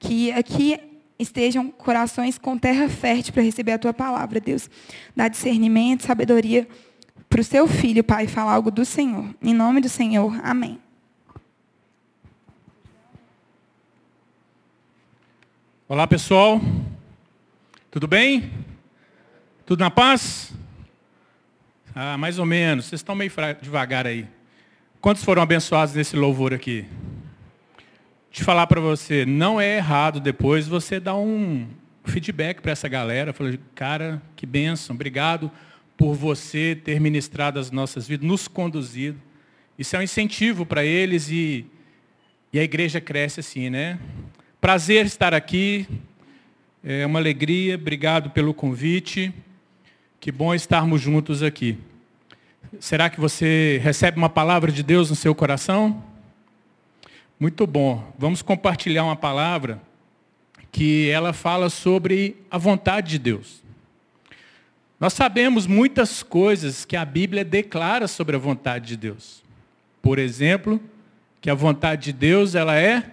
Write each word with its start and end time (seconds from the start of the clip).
Que 0.00 0.32
aqui 0.32 0.80
estejam 1.16 1.70
corações 1.70 2.38
com 2.38 2.58
terra 2.58 2.88
fértil 2.88 3.32
para 3.32 3.42
receber 3.42 3.72
a 3.72 3.78
tua 3.78 3.92
palavra, 3.92 4.40
Deus. 4.40 4.68
Dá 5.14 5.28
discernimento, 5.28 6.02
sabedoria 6.02 6.66
para 7.28 7.40
o 7.40 7.44
seu 7.44 7.68
filho, 7.68 8.02
Pai, 8.02 8.26
falar 8.26 8.54
algo 8.54 8.72
do 8.72 8.84
Senhor. 8.84 9.32
Em 9.40 9.54
nome 9.54 9.80
do 9.80 9.88
Senhor, 9.88 10.40
amém. 10.42 10.80
Olá, 15.88 16.08
pessoal. 16.08 16.60
Tudo 17.88 18.08
bem? 18.08 18.50
Tudo 19.64 19.80
na 19.80 19.90
paz? 19.90 20.52
Ah, 21.94 22.16
mais 22.16 22.38
ou 22.38 22.46
menos. 22.46 22.86
Vocês 22.86 23.00
estão 23.00 23.14
meio 23.14 23.30
devagar 23.60 24.06
aí. 24.06 24.26
Quantos 25.00 25.22
foram 25.22 25.42
abençoados 25.42 25.94
nesse 25.94 26.16
louvor 26.16 26.52
aqui? 26.52 26.84
De 28.30 28.44
falar 28.44 28.68
para 28.68 28.80
você, 28.80 29.26
não 29.26 29.60
é 29.60 29.78
errado 29.78 30.20
depois 30.20 30.68
você 30.68 31.00
dar 31.00 31.16
um 31.16 31.66
feedback 32.04 32.60
para 32.60 32.70
essa 32.70 32.88
galera. 32.88 33.32
Falar, 33.32 33.58
cara, 33.74 34.22
que 34.36 34.46
bênção, 34.46 34.94
obrigado 34.94 35.50
por 35.96 36.14
você 36.14 36.78
ter 36.82 37.00
ministrado 37.00 37.58
as 37.58 37.72
nossas 37.72 38.06
vidas, 38.06 38.26
nos 38.26 38.46
conduzido. 38.46 39.20
Isso 39.76 39.96
é 39.96 39.98
um 39.98 40.02
incentivo 40.02 40.64
para 40.64 40.84
eles 40.84 41.28
e, 41.28 41.66
e 42.52 42.58
a 42.60 42.62
igreja 42.62 43.00
cresce 43.00 43.40
assim, 43.40 43.68
né? 43.68 43.98
Prazer 44.60 45.06
estar 45.06 45.34
aqui, 45.34 45.88
é 46.84 47.04
uma 47.04 47.18
alegria, 47.18 47.74
obrigado 47.74 48.30
pelo 48.30 48.54
convite. 48.54 49.34
Que 50.20 50.30
bom 50.30 50.54
estarmos 50.54 51.00
juntos 51.00 51.42
aqui. 51.42 51.76
Será 52.78 53.10
que 53.10 53.18
você 53.18 53.80
recebe 53.82 54.18
uma 54.18 54.28
palavra 54.28 54.70
de 54.70 54.82
Deus 54.82 55.10
no 55.10 55.16
seu 55.16 55.34
coração? 55.34 56.02
Muito 57.40 57.66
bom. 57.66 58.12
Vamos 58.18 58.42
compartilhar 58.42 59.02
uma 59.02 59.16
palavra 59.16 59.80
que 60.70 61.08
ela 61.08 61.32
fala 61.32 61.70
sobre 61.70 62.36
a 62.50 62.58
vontade 62.58 63.12
de 63.12 63.18
Deus. 63.18 63.62
Nós 65.00 65.14
sabemos 65.14 65.66
muitas 65.66 66.22
coisas 66.22 66.84
que 66.84 66.94
a 66.94 67.04
Bíblia 67.06 67.42
declara 67.42 68.06
sobre 68.06 68.36
a 68.36 68.38
vontade 68.38 68.88
de 68.88 68.96
Deus. 68.98 69.42
Por 70.02 70.18
exemplo, 70.18 70.78
que 71.40 71.48
a 71.48 71.54
vontade 71.54 72.04
de 72.04 72.12
Deus 72.12 72.54
ela 72.54 72.78
é 72.78 73.10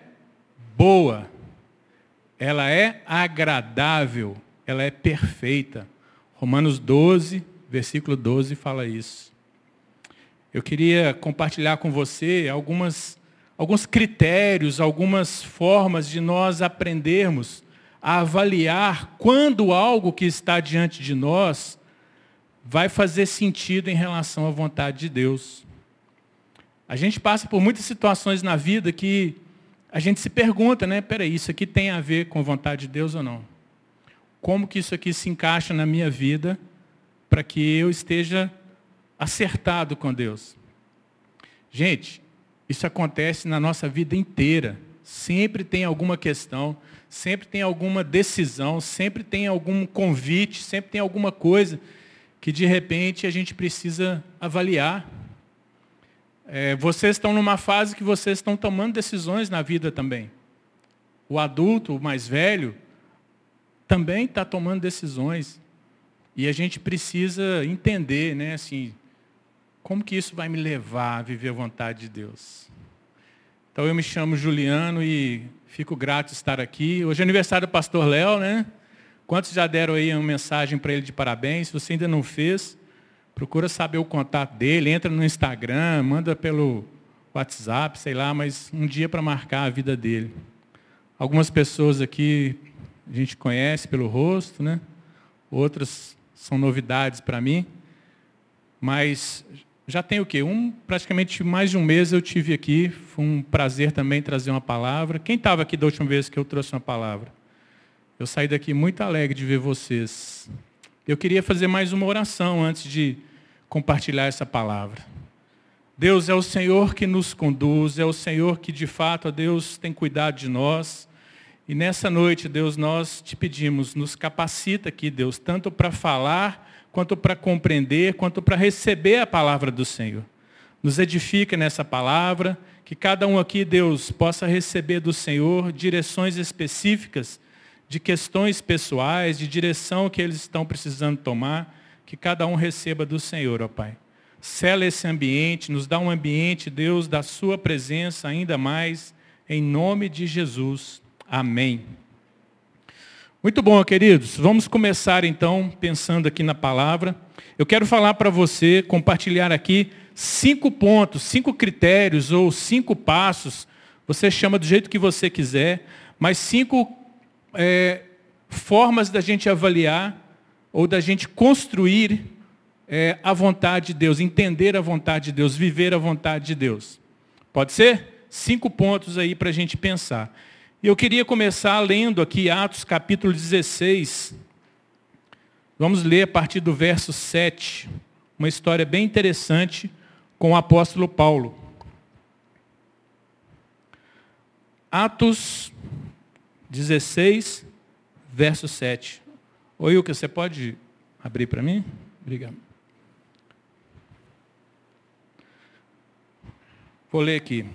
boa, 0.75 1.25
ela 2.37 2.69
é 2.69 3.01
agradável, 3.05 4.35
ela 4.65 4.83
é 4.83 4.91
perfeita. 4.91 5.87
Romanos 6.35 6.79
12, 6.79 7.41
versículo 7.69 8.17
12 8.17 8.55
fala 8.55 8.85
isso. 8.85 9.31
Eu 10.53 10.61
queria 10.61 11.13
compartilhar 11.13 11.77
com 11.77 11.89
você 11.89 12.49
algumas, 12.51 13.16
alguns 13.57 13.85
critérios, 13.85 14.79
algumas 14.79 15.43
formas 15.43 16.07
de 16.07 16.19
nós 16.19 16.61
aprendermos 16.61 17.63
a 18.01 18.19
avaliar 18.19 19.15
quando 19.17 19.73
algo 19.73 20.13
que 20.13 20.25
está 20.25 20.59
diante 20.59 21.01
de 21.01 21.15
nós 21.15 21.79
vai 22.63 22.87
fazer 22.87 23.25
sentido 23.25 23.89
em 23.89 23.95
relação 23.95 24.47
à 24.47 24.51
vontade 24.51 24.99
de 24.99 25.09
Deus. 25.09 25.65
A 26.87 26.95
gente 26.95 27.19
passa 27.19 27.47
por 27.47 27.59
muitas 27.59 27.85
situações 27.85 28.43
na 28.43 28.55
vida 28.55 28.91
que 28.91 29.35
a 29.91 29.99
gente 29.99 30.19
se 30.19 30.29
pergunta, 30.29 30.85
né? 30.85 31.01
Peraí, 31.01 31.33
isso 31.33 31.49
aqui 31.49 31.65
tem 31.65 31.89
a 31.89 31.99
ver 31.99 32.27
com 32.27 32.43
vontade 32.43 32.81
de 32.81 32.87
Deus 32.89 33.15
ou 33.15 33.23
não? 33.23 33.57
como 34.41 34.67
que 34.67 34.79
isso 34.79 34.95
aqui 34.95 35.13
se 35.13 35.29
encaixa 35.29 35.73
na 35.73 35.85
minha 35.85 36.09
vida 36.09 36.57
para 37.29 37.43
que 37.43 37.59
eu 37.59 37.89
esteja 37.89 38.51
acertado 39.19 39.95
com 39.95 40.13
Deus. 40.13 40.55
Gente, 41.71 42.21
isso 42.69 42.85
acontece 42.85 43.47
na 43.47 43.59
nossa 43.59 43.87
vida 43.87 44.15
inteira. 44.15 44.77
Sempre 45.03 45.63
tem 45.63 45.83
alguma 45.83 46.17
questão, 46.17 46.75
sempre 47.09 47.47
tem 47.47 47.61
alguma 47.61 48.03
decisão, 48.03 48.81
sempre 48.81 49.23
tem 49.23 49.47
algum 49.47 49.85
convite, 49.85 50.61
sempre 50.61 50.91
tem 50.91 51.01
alguma 51.01 51.31
coisa 51.31 51.79
que 52.41 52.51
de 52.51 52.65
repente 52.65 53.25
a 53.25 53.29
gente 53.29 53.53
precisa 53.53 54.23
avaliar. 54.39 55.09
É, 56.45 56.75
vocês 56.75 57.15
estão 57.15 57.33
numa 57.33 57.57
fase 57.57 57.95
que 57.95 58.03
vocês 58.03 58.37
estão 58.37 58.55
tomando 58.55 58.93
decisões 58.93 59.49
na 59.49 59.61
vida 59.61 59.91
também. 59.91 60.31
O 61.27 61.39
adulto, 61.39 61.95
o 61.95 62.01
mais 62.01 62.27
velho, 62.27 62.75
também 63.87 64.25
está 64.25 64.45
tomando 64.45 64.81
decisões. 64.81 65.59
E 66.35 66.47
a 66.47 66.51
gente 66.51 66.79
precisa 66.79 67.65
entender, 67.65 68.35
né, 68.35 68.53
assim, 68.53 68.93
como 69.87 70.03
que 70.03 70.17
isso 70.17 70.35
vai 70.35 70.49
me 70.49 70.57
levar 70.57 71.19
a 71.19 71.21
viver 71.21 71.47
a 71.47 71.53
vontade 71.53 72.01
de 72.01 72.09
Deus. 72.09 72.67
Então 73.71 73.85
eu 73.85 73.95
me 73.95 74.03
chamo 74.03 74.35
Juliano 74.35 75.01
e 75.01 75.45
fico 75.65 75.95
grato 75.95 76.25
de 76.27 76.33
estar 76.33 76.59
aqui. 76.59 77.05
Hoje 77.05 77.21
é 77.21 77.23
aniversário 77.23 77.65
do 77.65 77.71
pastor 77.71 78.05
Léo, 78.05 78.37
né? 78.37 78.65
Quantos 79.25 79.53
já 79.53 79.65
deram 79.65 79.93
aí 79.93 80.13
uma 80.13 80.21
mensagem 80.21 80.77
para 80.77 80.91
ele 80.91 81.03
de 81.03 81.13
parabéns? 81.13 81.67
Se 81.67 81.73
você 81.73 81.93
ainda 81.93 82.05
não 82.05 82.21
fez, 82.21 82.77
procura 83.33 83.69
saber 83.69 83.97
o 83.97 84.03
contato 84.03 84.57
dele, 84.57 84.89
entra 84.89 85.09
no 85.09 85.23
Instagram, 85.23 86.03
manda 86.03 86.35
pelo 86.35 86.83
WhatsApp, 87.33 87.97
sei 87.97 88.13
lá, 88.13 88.33
mas 88.33 88.69
um 88.73 88.85
dia 88.85 89.07
para 89.07 89.21
marcar 89.21 89.63
a 89.63 89.69
vida 89.69 89.95
dele. 89.95 90.35
Algumas 91.17 91.49
pessoas 91.49 92.01
aqui 92.01 92.59
a 93.09 93.15
gente 93.15 93.37
conhece 93.37 93.87
pelo 93.87 94.07
rosto, 94.07 94.61
né? 94.61 94.81
Outras 95.49 96.17
são 96.35 96.57
novidades 96.57 97.21
para 97.21 97.39
mim. 97.39 97.65
Mas 98.81 99.45
já 99.89 100.03
tem 100.03 100.19
o 100.19 100.25
quê? 100.25 100.43
Um, 100.43 100.69
praticamente 100.85 101.41
mais 101.45 101.71
de 101.71 101.77
um 101.77 101.81
mês 101.81 102.11
eu 102.11 102.21
tive 102.21 102.53
aqui. 102.53 102.89
Foi 102.89 103.23
um 103.23 103.41
prazer 103.41 103.93
também 103.93 104.21
trazer 104.21 104.51
uma 104.51 104.59
palavra. 104.59 105.17
Quem 105.17 105.37
estava 105.37 105.61
aqui 105.61 105.77
da 105.77 105.85
última 105.85 106.05
vez 106.05 106.27
que 106.27 106.37
eu 106.37 106.43
trouxe 106.43 106.73
uma 106.73 106.81
palavra? 106.81 107.31
Eu 108.19 108.27
saí 108.27 108.49
daqui 108.49 108.73
muito 108.73 108.99
alegre 108.99 109.33
de 109.33 109.45
ver 109.45 109.59
vocês. 109.59 110.49
Eu 111.07 111.15
queria 111.15 111.41
fazer 111.41 111.67
mais 111.67 111.93
uma 111.93 112.05
oração 112.05 112.61
antes 112.61 112.83
de 112.83 113.15
compartilhar 113.69 114.25
essa 114.25 114.45
palavra. 114.45 115.05
Deus 115.97 116.27
é 116.27 116.33
o 116.33 116.41
Senhor 116.41 116.93
que 116.93 117.07
nos 117.07 117.33
conduz, 117.33 117.97
é 117.97 118.03
o 118.03 118.11
Senhor 118.11 118.59
que 118.59 118.73
de 118.73 118.85
fato, 118.85 119.31
Deus, 119.31 119.77
tem 119.77 119.93
cuidado 119.93 120.35
de 120.35 120.49
nós. 120.49 121.06
E 121.67 121.75
nessa 121.75 122.09
noite, 122.09 122.47
Deus, 122.47 122.77
nós 122.77 123.21
te 123.21 123.35
pedimos, 123.35 123.93
nos 123.93 124.15
capacita 124.15 124.87
aqui, 124.87 125.09
Deus, 125.09 125.37
tanto 125.37 125.69
para 125.69 125.91
falar, 125.91 126.87
quanto 126.93 127.17
para 127.17 127.35
compreender, 127.35 128.13
quanto 128.13 128.41
para 128.41 128.55
receber 128.55 129.19
a 129.19 129.27
palavra 129.27 129.69
do 129.69 129.83
Senhor. 129.83 130.23
Nos 130.81 130.97
edifica 130.97 131.57
nessa 131.57 131.83
palavra, 131.83 132.57
que 132.85 132.95
cada 132.95 133.27
um 133.27 133.37
aqui, 133.37 133.65
Deus, 133.65 134.09
possa 134.11 134.47
receber 134.47 135.01
do 135.01 135.11
Senhor 135.11 135.73
direções 135.73 136.37
específicas 136.37 137.37
de 137.89 137.99
questões 137.99 138.61
pessoais, 138.61 139.37
de 139.37 139.45
direção 139.45 140.09
que 140.09 140.21
eles 140.21 140.37
estão 140.37 140.65
precisando 140.65 141.17
tomar, 141.17 141.75
que 142.05 142.15
cada 142.15 142.47
um 142.47 142.55
receba 142.55 143.05
do 143.05 143.19
Senhor, 143.19 143.61
ó 143.61 143.67
Pai. 143.67 143.97
Sela 144.39 144.85
esse 144.85 145.05
ambiente, 145.05 145.69
nos 145.69 145.85
dá 145.85 145.99
um 145.99 146.09
ambiente, 146.09 146.69
Deus, 146.69 147.09
da 147.09 147.21
sua 147.21 147.57
presença 147.57 148.29
ainda 148.29 148.57
mais, 148.57 149.13
em 149.49 149.61
nome 149.61 150.07
de 150.07 150.25
Jesus. 150.25 151.01
Amém. 151.29 151.81
Muito 153.43 153.61
bom, 153.61 153.83
queridos. 153.83 154.37
Vamos 154.37 154.65
começar 154.65 155.25
então 155.25 155.69
pensando 155.77 156.25
aqui 156.25 156.41
na 156.41 156.55
palavra. 156.55 157.13
Eu 157.57 157.65
quero 157.65 157.85
falar 157.85 158.13
para 158.13 158.29
você, 158.29 158.81
compartilhar 158.81 159.51
aqui 159.51 159.91
cinco 160.15 160.71
pontos, 160.71 161.23
cinco 161.23 161.53
critérios 161.53 162.31
ou 162.31 162.49
cinco 162.49 162.95
passos. 162.95 163.67
Você 164.07 164.31
chama 164.31 164.57
do 164.57 164.65
jeito 164.65 164.89
que 164.89 164.97
você 164.97 165.29
quiser, 165.29 165.85
mas 166.17 166.37
cinco 166.37 166.97
é, 167.53 168.03
formas 168.47 169.09
da 169.09 169.19
gente 169.19 169.49
avaliar 169.49 170.17
ou 170.71 170.87
da 170.87 171.01
gente 171.01 171.27
construir 171.27 172.23
é, 172.87 173.17
a 173.21 173.33
vontade 173.33 173.87
de 173.87 173.95
Deus, 173.95 174.21
entender 174.21 174.77
a 174.77 174.81
vontade 174.81 175.25
de 175.25 175.31
Deus, 175.33 175.57
viver 175.57 175.93
a 175.93 175.97
vontade 175.97 176.45
de 176.45 176.55
Deus. 176.55 177.01
Pode 177.51 177.73
ser? 177.73 178.25
Cinco 178.29 178.69
pontos 178.69 179.17
aí 179.17 179.35
para 179.35 179.49
a 179.49 179.53
gente 179.53 179.75
pensar. 179.75 180.33
Eu 180.81 180.95
queria 180.95 181.25
começar 181.25 181.79
lendo 181.79 182.21
aqui 182.21 182.51
Atos 182.51 182.83
capítulo 182.83 183.33
16. 183.33 184.35
Vamos 185.77 186.03
ler 186.03 186.21
a 186.21 186.27
partir 186.27 186.59
do 186.59 186.71
verso 186.71 187.11
7, 187.11 187.89
uma 188.37 188.47
história 188.47 188.85
bem 188.85 189.03
interessante 189.03 189.91
com 190.37 190.51
o 190.51 190.55
apóstolo 190.55 191.07
Paulo. 191.07 191.57
Atos 194.91 195.73
16, 196.69 197.65
verso 198.31 198.67
7. 198.67 199.23
Oi, 199.79 199.95
Ilka, 199.95 200.13
você 200.13 200.27
pode 200.27 200.77
abrir 201.23 201.47
para 201.47 201.63
mim? 201.63 201.83
Obrigado. 202.21 202.55
Vou 207.11 207.21
ler 207.21 207.37
aqui. 207.37 207.65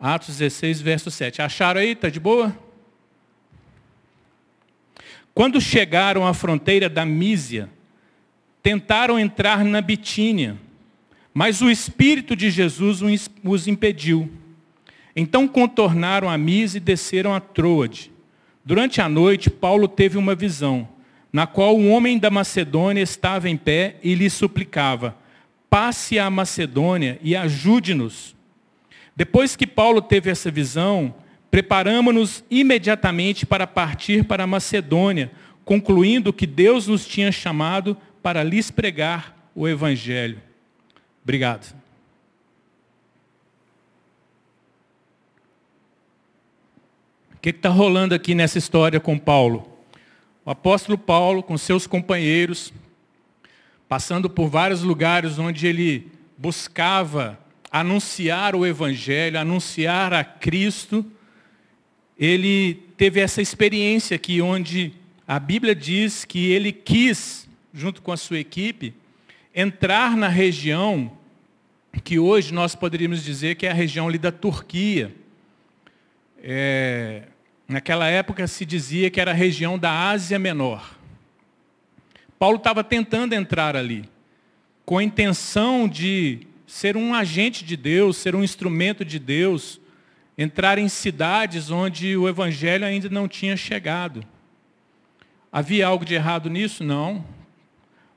Atos 0.00 0.38
16, 0.38 0.80
verso 0.80 1.10
7. 1.10 1.42
Acharam 1.42 1.80
aí? 1.80 1.92
Está 1.92 2.08
de 2.08 2.20
boa? 2.20 2.56
Quando 5.34 5.60
chegaram 5.60 6.26
à 6.26 6.32
fronteira 6.32 6.88
da 6.88 7.04
Mísia, 7.04 7.68
tentaram 8.62 9.18
entrar 9.18 9.64
na 9.64 9.80
Bitínia, 9.80 10.56
mas 11.34 11.60
o 11.60 11.70
Espírito 11.70 12.36
de 12.36 12.50
Jesus 12.50 13.00
os 13.44 13.66
impediu. 13.66 14.30
Então 15.14 15.48
contornaram 15.48 16.30
a 16.30 16.38
Mise 16.38 16.78
e 16.78 16.80
desceram 16.80 17.34
a 17.34 17.40
Troade. 17.40 18.12
Durante 18.64 19.00
a 19.00 19.08
noite, 19.08 19.50
Paulo 19.50 19.88
teve 19.88 20.16
uma 20.16 20.34
visão, 20.34 20.88
na 21.32 21.46
qual 21.46 21.76
um 21.76 21.90
homem 21.90 22.18
da 22.18 22.30
Macedônia 22.30 23.02
estava 23.02 23.48
em 23.48 23.56
pé 23.56 23.96
e 24.02 24.14
lhe 24.14 24.30
suplicava: 24.30 25.16
passe 25.68 26.18
à 26.18 26.30
Macedônia 26.30 27.18
e 27.22 27.34
ajude-nos. 27.34 28.37
Depois 29.18 29.56
que 29.56 29.66
Paulo 29.66 30.00
teve 30.00 30.30
essa 30.30 30.48
visão, 30.48 31.12
preparamos-nos 31.50 32.44
imediatamente 32.48 33.44
para 33.44 33.66
partir 33.66 34.22
para 34.22 34.44
a 34.44 34.46
Macedônia, 34.46 35.32
concluindo 35.64 36.32
que 36.32 36.46
Deus 36.46 36.86
nos 36.86 37.04
tinha 37.04 37.32
chamado 37.32 37.96
para 38.22 38.44
lhes 38.44 38.70
pregar 38.70 39.50
o 39.56 39.66
Evangelho. 39.66 40.40
Obrigado. 41.24 41.74
O 47.34 47.38
que 47.42 47.50
está 47.50 47.70
rolando 47.70 48.14
aqui 48.14 48.36
nessa 48.36 48.58
história 48.58 49.00
com 49.00 49.18
Paulo? 49.18 49.68
O 50.44 50.50
apóstolo 50.52 50.96
Paulo, 50.96 51.42
com 51.42 51.58
seus 51.58 51.88
companheiros, 51.88 52.72
passando 53.88 54.30
por 54.30 54.48
vários 54.48 54.84
lugares 54.84 55.40
onde 55.40 55.66
ele 55.66 56.06
buscava 56.38 57.36
anunciar 57.70 58.54
o 58.54 58.66
Evangelho, 58.66 59.38
anunciar 59.38 60.12
a 60.12 60.24
Cristo, 60.24 61.04
ele 62.18 62.74
teve 62.96 63.20
essa 63.20 63.40
experiência 63.40 64.16
aqui, 64.16 64.40
onde 64.40 64.92
a 65.26 65.38
Bíblia 65.38 65.74
diz 65.74 66.24
que 66.24 66.50
ele 66.50 66.72
quis, 66.72 67.48
junto 67.72 68.02
com 68.02 68.10
a 68.10 68.16
sua 68.16 68.38
equipe, 68.38 68.94
entrar 69.54 70.16
na 70.16 70.28
região 70.28 71.12
que 72.04 72.18
hoje 72.18 72.52
nós 72.52 72.74
poderíamos 72.74 73.22
dizer 73.22 73.56
que 73.56 73.66
é 73.66 73.70
a 73.70 73.74
região 73.74 74.08
ali 74.08 74.18
da 74.18 74.32
Turquia. 74.32 75.14
É, 76.42 77.24
naquela 77.68 78.08
época 78.08 78.46
se 78.46 78.64
dizia 78.64 79.10
que 79.10 79.20
era 79.20 79.32
a 79.32 79.34
região 79.34 79.78
da 79.78 80.08
Ásia 80.08 80.38
Menor. 80.38 80.96
Paulo 82.38 82.56
estava 82.56 82.82
tentando 82.82 83.34
entrar 83.34 83.76
ali, 83.76 84.08
com 84.84 84.98
a 84.98 85.04
intenção 85.04 85.86
de 85.86 86.47
ser 86.68 86.98
um 86.98 87.14
agente 87.14 87.64
de 87.64 87.78
Deus, 87.78 88.18
ser 88.18 88.36
um 88.36 88.44
instrumento 88.44 89.02
de 89.02 89.18
Deus, 89.18 89.80
entrar 90.36 90.78
em 90.78 90.86
cidades 90.86 91.70
onde 91.70 92.14
o 92.14 92.28
evangelho 92.28 92.84
ainda 92.84 93.08
não 93.08 93.26
tinha 93.26 93.56
chegado. 93.56 94.22
Havia 95.50 95.86
algo 95.86 96.04
de 96.04 96.14
errado 96.14 96.50
nisso? 96.50 96.84
Não. 96.84 97.24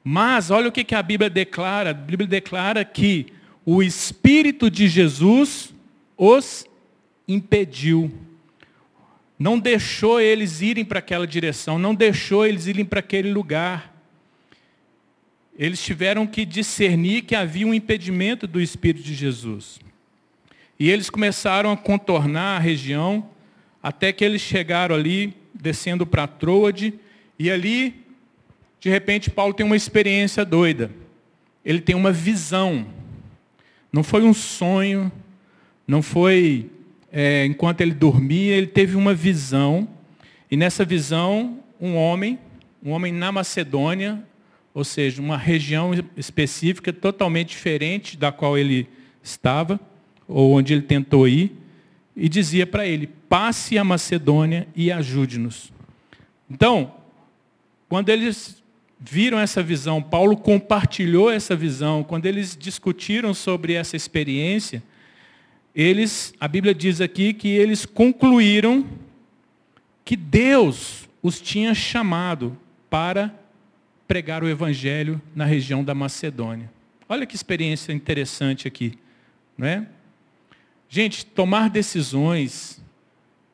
Mas 0.03 0.51
olha 0.51 0.67
o 0.67 0.71
que 0.71 0.93
a 0.93 1.01
Bíblia 1.01 1.29
declara. 1.29 1.91
A 1.91 1.93
Bíblia 1.93 2.27
declara 2.27 2.83
que 2.83 3.27
o 3.65 3.81
Espírito 3.81 4.69
de 4.69 4.89
Jesus 4.89 5.73
os 6.17 6.65
impediu. 7.25 8.11
Não 9.39 9.57
deixou 9.57 10.19
eles 10.19 10.61
irem 10.61 10.83
para 10.83 10.99
aquela 10.99 11.25
direção, 11.25 11.79
não 11.79 11.95
deixou 11.95 12.45
eles 12.45 12.67
irem 12.67 12.83
para 12.83 12.99
aquele 12.99 13.31
lugar. 13.31 13.90
Eles 15.61 15.79
tiveram 15.79 16.25
que 16.25 16.43
discernir 16.43 17.21
que 17.21 17.35
havia 17.35 17.67
um 17.67 17.73
impedimento 17.73 18.47
do 18.47 18.59
Espírito 18.59 19.05
de 19.05 19.13
Jesus. 19.13 19.79
E 20.79 20.89
eles 20.89 21.07
começaram 21.07 21.71
a 21.71 21.77
contornar 21.77 22.57
a 22.57 22.59
região, 22.59 23.29
até 23.83 24.11
que 24.11 24.25
eles 24.25 24.41
chegaram 24.41 24.95
ali, 24.95 25.35
descendo 25.53 26.03
para 26.03 26.25
Troade, 26.25 26.95
e 27.37 27.51
ali, 27.51 27.93
de 28.79 28.89
repente, 28.89 29.29
Paulo 29.29 29.53
tem 29.53 29.63
uma 29.63 29.75
experiência 29.75 30.43
doida. 30.43 30.89
Ele 31.63 31.79
tem 31.79 31.93
uma 31.93 32.11
visão. 32.11 32.87
Não 33.93 34.01
foi 34.01 34.23
um 34.23 34.33
sonho, 34.33 35.11
não 35.87 36.01
foi 36.01 36.71
é, 37.11 37.45
enquanto 37.45 37.81
ele 37.81 37.93
dormia, 37.93 38.55
ele 38.55 38.65
teve 38.65 38.95
uma 38.95 39.13
visão. 39.13 39.87
E 40.49 40.57
nessa 40.57 40.83
visão, 40.83 41.59
um 41.79 41.95
homem, 41.95 42.39
um 42.83 42.89
homem 42.89 43.13
na 43.13 43.31
Macedônia, 43.31 44.25
ou 44.73 44.83
seja, 44.83 45.21
uma 45.21 45.37
região 45.37 45.91
específica 46.15 46.93
totalmente 46.93 47.49
diferente 47.49 48.17
da 48.17 48.31
qual 48.31 48.57
ele 48.57 48.87
estava, 49.21 49.79
ou 50.27 50.53
onde 50.53 50.73
ele 50.73 50.81
tentou 50.81 51.27
ir, 51.27 51.51
e 52.15 52.29
dizia 52.29 52.65
para 52.65 52.85
ele: 52.85 53.07
passe 53.27 53.77
a 53.77 53.83
Macedônia 53.83 54.67
e 54.75 54.91
ajude-nos. 54.91 55.71
Então, 56.49 56.93
quando 57.89 58.09
eles 58.09 58.61
viram 58.99 59.39
essa 59.39 59.63
visão, 59.63 60.01
Paulo 60.01 60.37
compartilhou 60.37 61.31
essa 61.31 61.55
visão, 61.55 62.03
quando 62.03 62.25
eles 62.25 62.55
discutiram 62.57 63.33
sobre 63.33 63.73
essa 63.73 63.95
experiência, 63.95 64.83
eles, 65.73 66.33
a 66.39 66.47
Bíblia 66.47 66.75
diz 66.75 67.01
aqui 67.01 67.33
que 67.33 67.47
eles 67.47 67.85
concluíram 67.85 68.85
que 70.05 70.15
Deus 70.15 71.09
os 71.23 71.39
tinha 71.39 71.73
chamado 71.73 72.57
para 72.89 73.33
pregar 74.11 74.43
o 74.43 74.49
evangelho 74.49 75.21
na 75.33 75.45
região 75.45 75.85
da 75.85 75.95
Macedônia. 75.95 76.69
Olha 77.07 77.25
que 77.25 77.33
experiência 77.33 77.93
interessante 77.93 78.67
aqui, 78.67 78.99
não 79.57 79.65
é? 79.65 79.87
Gente, 80.89 81.25
tomar 81.25 81.69
decisões, 81.69 82.83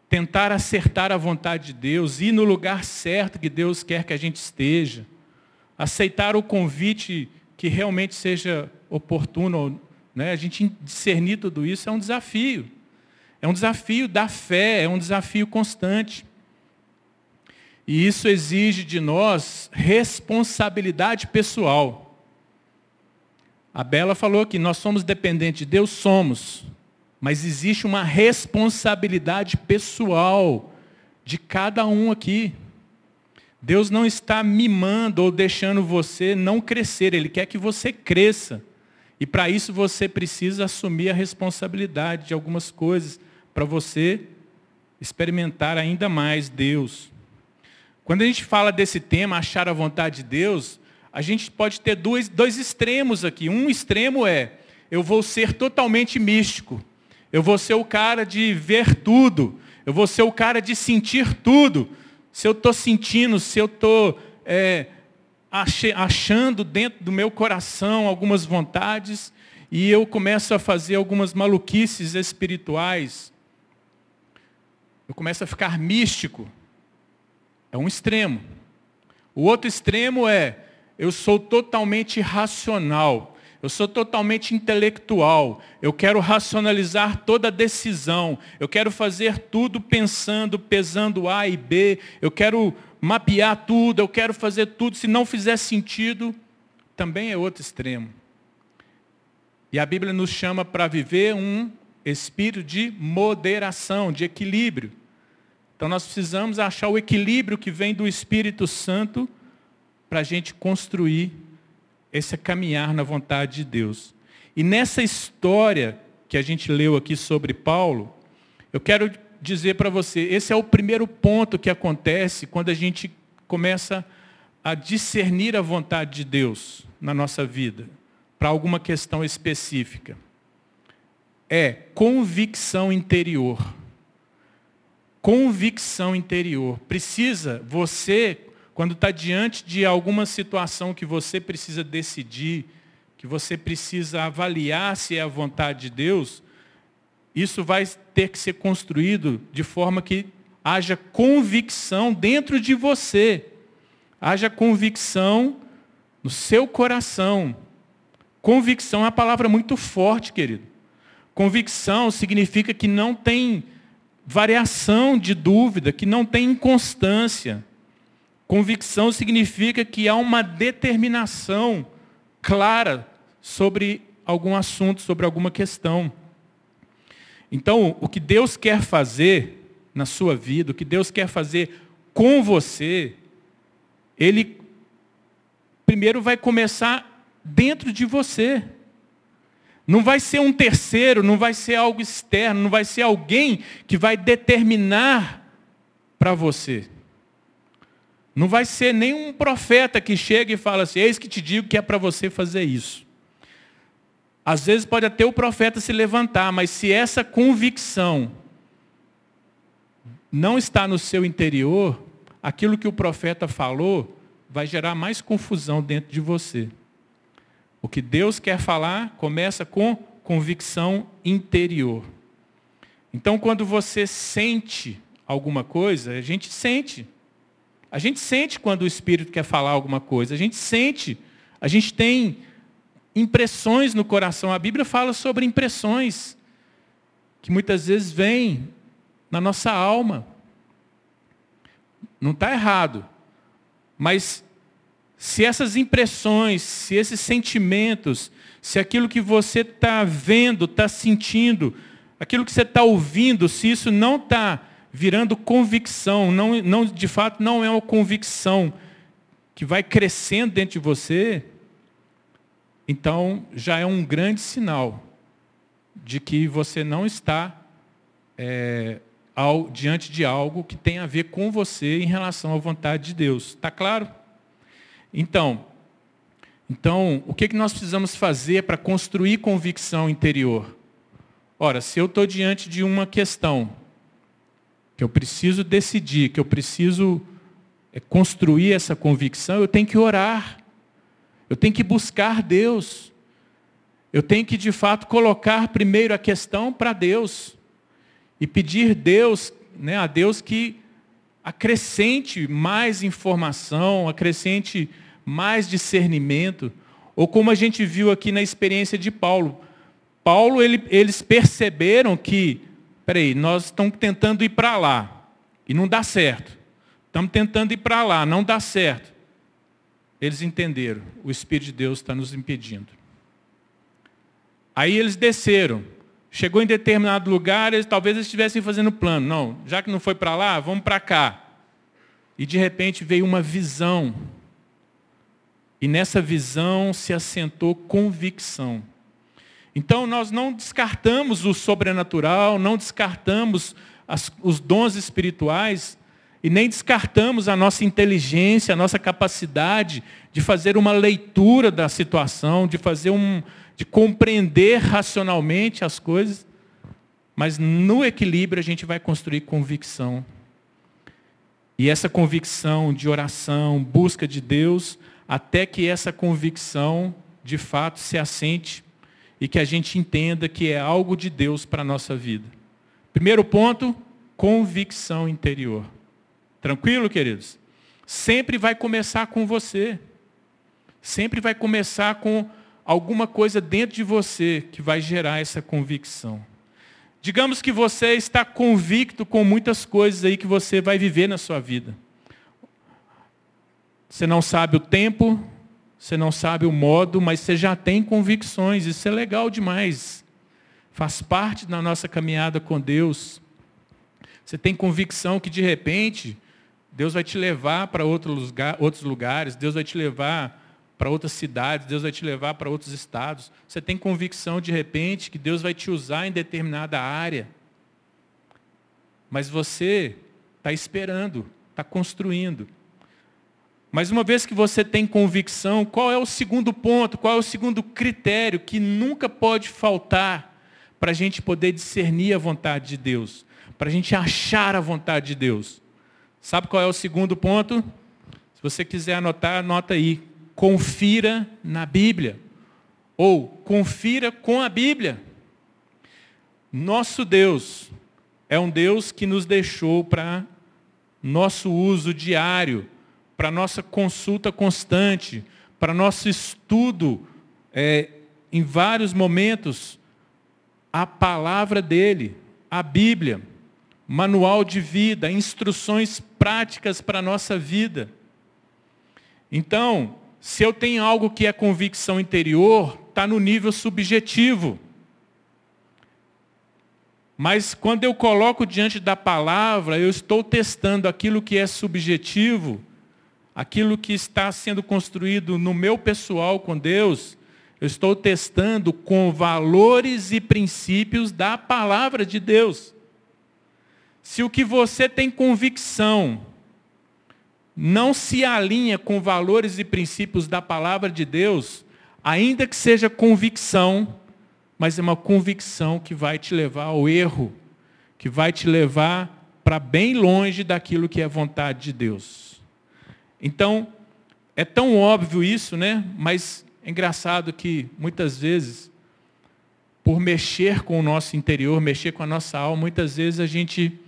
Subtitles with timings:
[0.10, 4.18] tentar acertar a vontade de Deus, ir no lugar certo que Deus quer que a
[4.18, 5.06] gente esteja,
[5.78, 9.80] aceitar o convite que realmente seja oportuno,
[10.16, 10.32] né?
[10.32, 12.66] a gente discernir tudo isso é um desafio.
[13.40, 16.26] É um desafio da fé, é um desafio constante.
[17.88, 22.22] E isso exige de nós responsabilidade pessoal.
[23.74, 26.66] A Bela falou que nós somos dependentes de Deus, somos.
[27.22, 30.74] Mas existe uma responsabilidade pessoal
[31.24, 32.54] de cada um aqui.
[33.62, 38.62] Deus não está mimando ou deixando você não crescer, Ele quer que você cresça.
[39.20, 43.20] E para isso você precisa assumir a responsabilidade de algumas coisas,
[43.54, 44.22] para você
[45.02, 47.12] experimentar ainda mais Deus.
[48.08, 50.80] Quando a gente fala desse tema, achar a vontade de Deus,
[51.12, 53.50] a gente pode ter dois, dois extremos aqui.
[53.50, 54.54] Um extremo é,
[54.90, 56.82] eu vou ser totalmente místico.
[57.34, 59.60] Eu vou ser o cara de ver tudo.
[59.86, 61.90] Eu vou ser o cara de sentir tudo
[62.32, 64.86] se eu estou sentindo, se eu estou é,
[65.52, 69.34] achando dentro do meu coração algumas vontades
[69.70, 73.34] e eu começo a fazer algumas maluquices espirituais,
[75.10, 76.50] eu começo a ficar místico.
[77.72, 78.42] É um extremo.
[79.36, 80.58] O outro extremo é,
[80.98, 83.38] eu sou totalmente racional.
[83.62, 85.62] Eu sou totalmente intelectual.
[85.82, 88.38] Eu quero racionalizar toda decisão.
[88.60, 92.00] Eu quero fazer tudo pensando, pesando A e B.
[92.22, 94.00] Eu quero mapear tudo.
[94.00, 94.96] Eu quero fazer tudo.
[94.96, 96.36] Se não fizer sentido,
[96.96, 98.10] também é outro extremo.
[99.72, 101.72] E a Bíblia nos chama para viver um
[102.06, 104.92] espírito de moderação, de equilíbrio.
[105.78, 109.30] Então nós precisamos achar o equilíbrio que vem do Espírito Santo
[110.10, 111.32] para a gente construir
[112.12, 114.16] esse caminhar na vontade de Deus.
[114.56, 118.12] E nessa história que a gente leu aqui sobre Paulo,
[118.74, 123.12] eu quero dizer para você, esse é o primeiro ponto que acontece quando a gente
[123.48, 124.04] começa
[124.64, 127.88] a discernir a vontade de Deus na nossa vida,
[128.40, 130.18] para alguma questão específica.
[131.50, 133.77] é convicção interior.
[135.28, 136.80] Convicção interior.
[136.88, 138.38] Precisa, você,
[138.74, 142.64] quando está diante de alguma situação que você precisa decidir,
[143.18, 146.42] que você precisa avaliar se é a vontade de Deus,
[147.36, 150.28] isso vai ter que ser construído de forma que
[150.64, 153.48] haja convicção dentro de você.
[154.22, 155.58] Haja convicção
[156.24, 157.54] no seu coração.
[158.42, 160.64] Convicção é uma palavra muito forte, querido.
[161.36, 163.66] Convicção significa que não tem
[164.30, 167.64] variação de dúvida, que não tem inconstância.
[168.46, 171.88] Convicção significa que há uma determinação
[172.42, 173.08] clara
[173.42, 176.12] sobre algum assunto, sobre alguma questão.
[177.50, 179.64] Então, o que Deus quer fazer
[179.96, 181.82] na sua vida, o que Deus quer fazer
[182.14, 183.16] com você,
[184.20, 184.60] Ele
[185.86, 188.62] primeiro vai começar dentro de você.
[189.88, 193.98] Não vai ser um terceiro, não vai ser algo externo, não vai ser alguém que
[193.98, 195.50] vai determinar
[196.20, 196.90] para você.
[198.36, 201.78] Não vai ser nenhum profeta que chega e fala assim: Eis que te digo que
[201.78, 203.08] é para você fazer isso.
[204.46, 208.32] Às vezes pode até o profeta se levantar, mas se essa convicção
[210.32, 212.02] não está no seu interior,
[212.44, 214.18] aquilo que o profeta falou
[214.50, 216.70] vai gerar mais confusão dentro de você.
[217.88, 222.04] O que Deus quer falar começa com convicção interior.
[223.14, 227.08] Então, quando você sente alguma coisa, a gente sente.
[227.90, 231.18] A gente sente quando o Espírito quer falar alguma coisa, a gente sente,
[231.62, 232.40] a gente tem
[233.16, 234.52] impressões no coração.
[234.52, 236.38] A Bíblia fala sobre impressões
[237.42, 238.68] que muitas vezes vêm
[239.32, 240.28] na nossa alma.
[242.20, 243.06] Não está errado,
[243.98, 244.44] mas
[245.18, 248.32] se essas impressões, se esses sentimentos,
[248.62, 251.74] se aquilo que você está vendo, está sentindo,
[252.20, 257.42] aquilo que você está ouvindo, se isso não está virando convicção, não, não, de fato
[257.42, 258.72] não é uma convicção
[259.56, 261.44] que vai crescendo dentro de você,
[262.88, 265.04] então já é um grande sinal
[265.96, 267.60] de que você não está
[268.38, 269.00] é,
[269.36, 273.14] ao, diante de algo que tem a ver com você em relação à vontade de
[273.16, 273.50] Deus.
[273.50, 274.08] Está claro?
[275.14, 275.66] Então,
[276.70, 280.76] então, o que, que nós precisamos fazer para construir convicção interior?
[281.58, 283.70] Ora, se eu estou diante de uma questão
[284.98, 287.22] que eu preciso decidir, que eu preciso
[287.94, 290.58] é, construir essa convicção, eu tenho que orar.
[291.50, 293.14] Eu tenho que buscar Deus.
[294.12, 297.56] Eu tenho que, de fato, colocar primeiro a questão para Deus.
[298.42, 300.80] E pedir Deus, né, a Deus que
[301.50, 304.90] acrescente mais informação, acrescente
[305.26, 306.72] mais discernimento.
[307.16, 309.62] Ou como a gente viu aqui na experiência de Paulo.
[310.24, 312.62] Paulo, ele, eles perceberam que
[313.08, 315.30] Peraí, nós estamos tentando ir para lá
[315.66, 316.58] e não dá certo.
[317.06, 319.14] Estamos tentando ir para lá, não dá certo.
[320.20, 322.88] Eles entenderam, o Espírito de Deus está nos impedindo.
[324.76, 325.86] Aí eles desceram.
[326.30, 329.28] Chegou em determinado lugar, eles, talvez eles estivessem fazendo plano.
[329.28, 331.44] Não, já que não foi para lá, vamos para cá.
[332.38, 334.14] E de repente veio uma visão.
[335.82, 338.84] E nessa visão se assentou convicção.
[339.76, 343.76] Então, nós não descartamos o sobrenatural, não descartamos
[344.08, 345.98] as, os dons espirituais,
[346.44, 352.68] e nem descartamos a nossa inteligência, a nossa capacidade de fazer uma leitura da situação,
[352.68, 353.44] de fazer um,
[353.78, 356.46] de compreender racionalmente as coisas,
[357.36, 360.26] mas no equilíbrio a gente vai construir convicção.
[361.78, 368.18] E essa convicção de oração, busca de Deus, até que essa convicção de fato se
[368.18, 368.84] assente
[369.40, 372.46] e que a gente entenda que é algo de Deus para a nossa vida.
[373.14, 373.96] Primeiro ponto,
[374.36, 375.86] convicção interior.
[376.60, 377.60] Tranquilo, queridos?
[378.08, 380.00] Sempre vai começar com você.
[381.00, 382.50] Sempre vai começar com
[382.88, 386.42] alguma coisa dentro de você que vai gerar essa convicção.
[387.22, 391.60] Digamos que você está convicto com muitas coisas aí que você vai viver na sua
[391.60, 391.94] vida.
[394.08, 395.38] Você não sabe o tempo,
[396.00, 398.86] você não sabe o modo, mas você já tem convicções.
[398.86, 400.24] Isso é legal demais.
[400.94, 403.42] Faz parte da nossa caminhada com Deus.
[404.46, 406.38] Você tem convicção que de repente
[406.94, 408.54] Deus vai te levar para outros
[409.04, 410.64] lugares, Deus vai te levar
[410.98, 413.52] para outras cidades, Deus vai te levar para outros estados.
[413.68, 417.48] Você tem convicção de repente que Deus vai te usar em determinada área.
[419.30, 420.16] Mas você
[420.58, 422.68] está esperando, está construindo.
[423.92, 427.44] Mas uma vez que você tem convicção, qual é o segundo ponto, qual é o
[427.44, 430.56] segundo critério que nunca pode faltar
[431.00, 433.46] para a gente poder discernir a vontade de Deus,
[433.78, 435.82] para a gente achar a vontade de Deus.
[436.42, 437.84] Sabe qual é o segundo ponto?
[438.56, 440.22] Se você quiser anotar, anota aí.
[440.58, 442.40] Confira na Bíblia.
[443.16, 445.22] Ou confira com a Bíblia.
[446.74, 447.92] Nosso Deus
[448.50, 450.44] é um Deus que nos deixou para
[451.22, 452.90] nosso uso diário,
[453.38, 455.46] para nossa consulta constante,
[455.80, 457.28] para nosso estudo
[457.72, 458.10] é,
[458.52, 460.00] em vários momentos,
[460.92, 462.36] a palavra dele,
[462.72, 463.44] a Bíblia,
[464.08, 468.10] manual de vida, instruções práticas para a nossa vida.
[469.52, 474.80] Então, se eu tenho algo que é convicção interior, está no nível subjetivo.
[477.38, 482.82] Mas quando eu coloco diante da palavra, eu estou testando aquilo que é subjetivo,
[483.54, 487.38] aquilo que está sendo construído no meu pessoal com Deus,
[487.80, 492.94] eu estou testando com valores e princípios da palavra de Deus.
[494.24, 496.42] Se o que você tem convicção
[497.80, 501.86] não se alinha com valores e princípios da palavra de Deus,
[502.24, 504.16] ainda que seja convicção,
[504.80, 507.54] mas é uma convicção que vai te levar ao erro,
[508.18, 509.32] que vai te levar
[509.64, 512.60] para bem longe daquilo que é vontade de Deus.
[513.40, 513.88] Então,
[514.56, 516.04] é tão óbvio isso, né?
[516.18, 518.90] Mas é engraçado que muitas vezes,
[520.04, 524.00] por mexer com o nosso interior, mexer com a nossa alma, muitas vezes a gente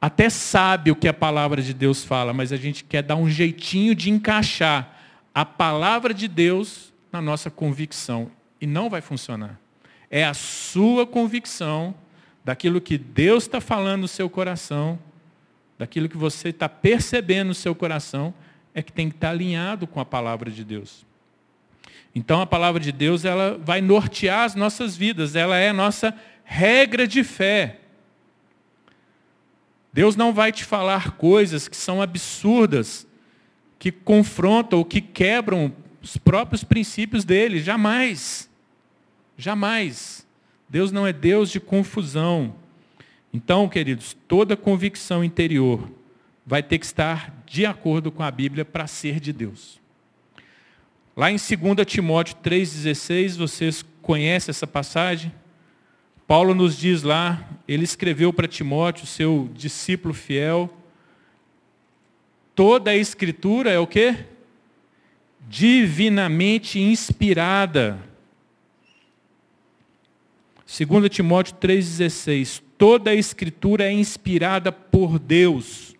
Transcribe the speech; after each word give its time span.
até 0.00 0.30
sabe 0.30 0.90
o 0.90 0.96
que 0.96 1.08
a 1.08 1.14
palavra 1.14 1.60
de 1.60 1.74
Deus 1.74 2.04
fala, 2.04 2.32
mas 2.32 2.52
a 2.52 2.56
gente 2.56 2.84
quer 2.84 3.02
dar 3.02 3.16
um 3.16 3.28
jeitinho 3.28 3.94
de 3.94 4.10
encaixar 4.10 4.96
a 5.34 5.44
palavra 5.44 6.14
de 6.14 6.28
Deus 6.28 6.92
na 7.10 7.20
nossa 7.20 7.50
convicção. 7.50 8.30
E 8.60 8.66
não 8.66 8.88
vai 8.88 9.00
funcionar. 9.00 9.58
É 10.10 10.24
a 10.24 10.34
sua 10.34 11.06
convicção 11.06 11.94
daquilo 12.44 12.80
que 12.80 12.96
Deus 12.96 13.44
está 13.44 13.60
falando 13.60 14.02
no 14.02 14.08
seu 14.08 14.30
coração, 14.30 14.98
daquilo 15.76 16.08
que 16.08 16.16
você 16.16 16.48
está 16.48 16.68
percebendo 16.68 17.48
no 17.48 17.54
seu 17.54 17.74
coração, 17.74 18.32
é 18.74 18.82
que 18.82 18.92
tem 18.92 19.08
que 19.08 19.16
estar 19.16 19.30
alinhado 19.30 19.86
com 19.86 20.00
a 20.00 20.04
palavra 20.04 20.50
de 20.50 20.64
Deus. 20.64 21.04
Então 22.14 22.40
a 22.40 22.46
palavra 22.46 22.80
de 22.80 22.90
Deus 22.90 23.24
ela 23.24 23.58
vai 23.62 23.80
nortear 23.80 24.44
as 24.44 24.54
nossas 24.54 24.96
vidas, 24.96 25.36
ela 25.36 25.56
é 25.56 25.68
a 25.68 25.74
nossa 25.74 26.14
regra 26.44 27.06
de 27.06 27.22
fé. 27.22 27.80
Deus 29.92 30.16
não 30.16 30.32
vai 30.32 30.52
te 30.52 30.64
falar 30.64 31.12
coisas 31.12 31.68
que 31.68 31.76
são 31.76 32.02
absurdas, 32.02 33.06
que 33.78 33.90
confrontam 33.90 34.78
ou 34.78 34.84
que 34.84 35.00
quebram 35.00 35.72
os 36.02 36.16
próprios 36.16 36.64
princípios 36.64 37.24
dele, 37.24 37.60
jamais. 37.60 38.48
Jamais. 39.36 40.26
Deus 40.68 40.92
não 40.92 41.06
é 41.06 41.12
Deus 41.12 41.50
de 41.50 41.60
confusão. 41.60 42.54
Então, 43.32 43.68
queridos, 43.68 44.16
toda 44.26 44.56
convicção 44.56 45.22
interior 45.22 45.90
vai 46.46 46.62
ter 46.62 46.78
que 46.78 46.86
estar 46.86 47.42
de 47.46 47.66
acordo 47.66 48.10
com 48.10 48.22
a 48.22 48.30
Bíblia 48.30 48.64
para 48.64 48.86
ser 48.86 49.20
de 49.20 49.32
Deus. 49.32 49.78
Lá 51.16 51.30
em 51.30 51.36
2 51.36 51.86
Timóteo 51.86 52.36
3,16, 52.36 53.36
vocês 53.36 53.84
conhecem 54.00 54.50
essa 54.50 54.66
passagem? 54.66 55.32
Paulo 56.28 56.54
nos 56.54 56.76
diz 56.76 57.02
lá, 57.02 57.42
ele 57.66 57.84
escreveu 57.84 58.34
para 58.34 58.46
Timóteo, 58.46 59.06
seu 59.06 59.48
discípulo 59.54 60.12
fiel, 60.12 60.68
toda 62.54 62.90
a 62.90 62.96
escritura 62.96 63.70
é 63.70 63.78
o 63.78 63.86
quê? 63.86 64.26
Divinamente 65.48 66.78
inspirada. 66.78 67.98
2 70.66 71.08
Timóteo 71.08 71.56
3,16, 71.56 72.62
toda 72.76 73.10
a 73.10 73.14
escritura 73.14 73.84
é 73.84 73.92
inspirada 73.92 74.70
por 74.70 75.18
Deus 75.18 75.96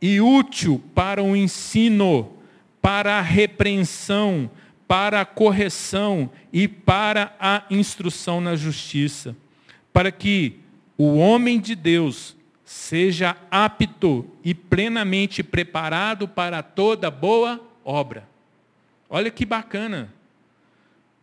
e 0.00 0.18
útil 0.18 0.82
para 0.94 1.22
o 1.22 1.36
ensino, 1.36 2.38
para 2.80 3.18
a 3.18 3.20
repreensão, 3.20 4.50
para 4.88 5.20
a 5.20 5.26
correção 5.26 6.30
e 6.50 6.66
para 6.66 7.36
a 7.38 7.64
instrução 7.70 8.40
na 8.40 8.56
justiça, 8.56 9.36
para 9.92 10.10
que 10.10 10.60
o 10.96 11.16
homem 11.16 11.60
de 11.60 11.74
Deus 11.74 12.36
seja 12.64 13.36
apto 13.50 14.26
e 14.42 14.54
plenamente 14.54 15.42
preparado 15.42 16.26
para 16.26 16.62
toda 16.62 17.10
boa 17.10 17.60
obra. 17.84 18.28
Olha 19.10 19.30
que 19.30 19.44
bacana. 19.44 20.12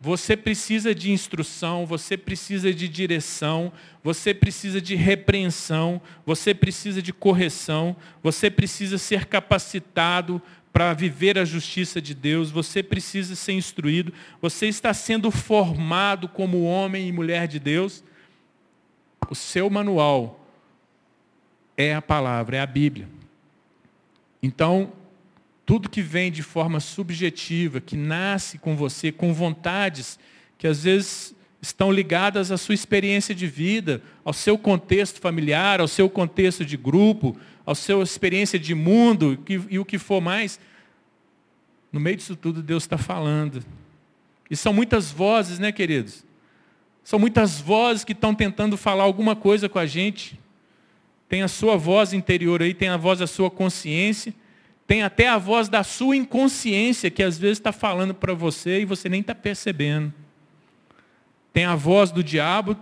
Você 0.02 0.34
precisa 0.34 0.94
de 0.94 1.10
instrução, 1.10 1.84
você 1.84 2.16
precisa 2.16 2.72
de 2.72 2.88
direção, 2.88 3.70
você 4.02 4.32
precisa 4.32 4.80
de 4.80 4.94
repreensão, 4.94 6.00
você 6.24 6.54
precisa 6.54 7.02
de 7.02 7.12
correção, 7.12 7.94
você 8.22 8.50
precisa 8.50 8.96
ser 8.96 9.26
capacitado 9.26 10.40
para 10.72 10.94
viver 10.94 11.38
a 11.38 11.44
justiça 11.44 12.00
de 12.00 12.14
Deus, 12.14 12.50
você 12.50 12.82
precisa 12.82 13.34
ser 13.34 13.52
instruído, 13.52 14.12
você 14.40 14.68
está 14.68 14.94
sendo 14.94 15.30
formado 15.30 16.28
como 16.28 16.62
homem 16.62 17.08
e 17.08 17.12
mulher 17.12 17.46
de 17.46 17.58
Deus. 17.58 18.02
O 19.30 19.34
seu 19.34 19.70
manual 19.70 20.44
é 21.76 21.94
a 21.94 22.02
palavra, 22.02 22.56
é 22.56 22.60
a 22.60 22.66
Bíblia. 22.66 23.08
Então, 24.42 24.92
tudo 25.64 25.88
que 25.88 26.02
vem 26.02 26.32
de 26.32 26.42
forma 26.42 26.80
subjetiva, 26.80 27.80
que 27.80 27.96
nasce 27.96 28.58
com 28.58 28.74
você, 28.74 29.12
com 29.12 29.32
vontades 29.32 30.18
que 30.58 30.66
às 30.66 30.82
vezes 30.82 31.34
estão 31.62 31.92
ligadas 31.92 32.50
à 32.50 32.58
sua 32.58 32.74
experiência 32.74 33.34
de 33.34 33.46
vida, 33.46 34.02
ao 34.24 34.32
seu 34.32 34.58
contexto 34.58 35.20
familiar, 35.20 35.80
ao 35.80 35.86
seu 35.86 36.10
contexto 36.10 36.64
de 36.64 36.76
grupo, 36.76 37.36
à 37.64 37.74
sua 37.74 38.02
experiência 38.02 38.58
de 38.58 38.74
mundo 38.74 39.38
e 39.68 39.78
o 39.78 39.84
que 39.84 39.98
for 39.98 40.20
mais. 40.20 40.58
No 41.92 42.00
meio 42.00 42.16
disso 42.16 42.34
tudo, 42.34 42.62
Deus 42.62 42.82
está 42.82 42.98
falando. 42.98 43.62
E 44.50 44.56
são 44.56 44.72
muitas 44.72 45.12
vozes, 45.12 45.58
né, 45.58 45.70
queridos? 45.70 46.24
São 47.10 47.18
muitas 47.18 47.60
vozes 47.60 48.04
que 48.04 48.12
estão 48.12 48.32
tentando 48.32 48.76
falar 48.76 49.02
alguma 49.02 49.34
coisa 49.34 49.68
com 49.68 49.80
a 49.80 49.84
gente. 49.84 50.38
Tem 51.28 51.42
a 51.42 51.48
sua 51.48 51.76
voz 51.76 52.12
interior 52.12 52.62
aí, 52.62 52.72
tem 52.72 52.88
a 52.88 52.96
voz 52.96 53.18
da 53.18 53.26
sua 53.26 53.50
consciência, 53.50 54.32
tem 54.86 55.02
até 55.02 55.26
a 55.26 55.36
voz 55.36 55.68
da 55.68 55.82
sua 55.82 56.14
inconsciência, 56.14 57.10
que 57.10 57.20
às 57.20 57.36
vezes 57.36 57.58
está 57.58 57.72
falando 57.72 58.14
para 58.14 58.32
você 58.32 58.82
e 58.82 58.84
você 58.84 59.08
nem 59.08 59.22
está 59.22 59.34
percebendo. 59.34 60.14
Tem 61.52 61.64
a 61.64 61.74
voz 61.74 62.12
do 62.12 62.22
diabo, 62.22 62.76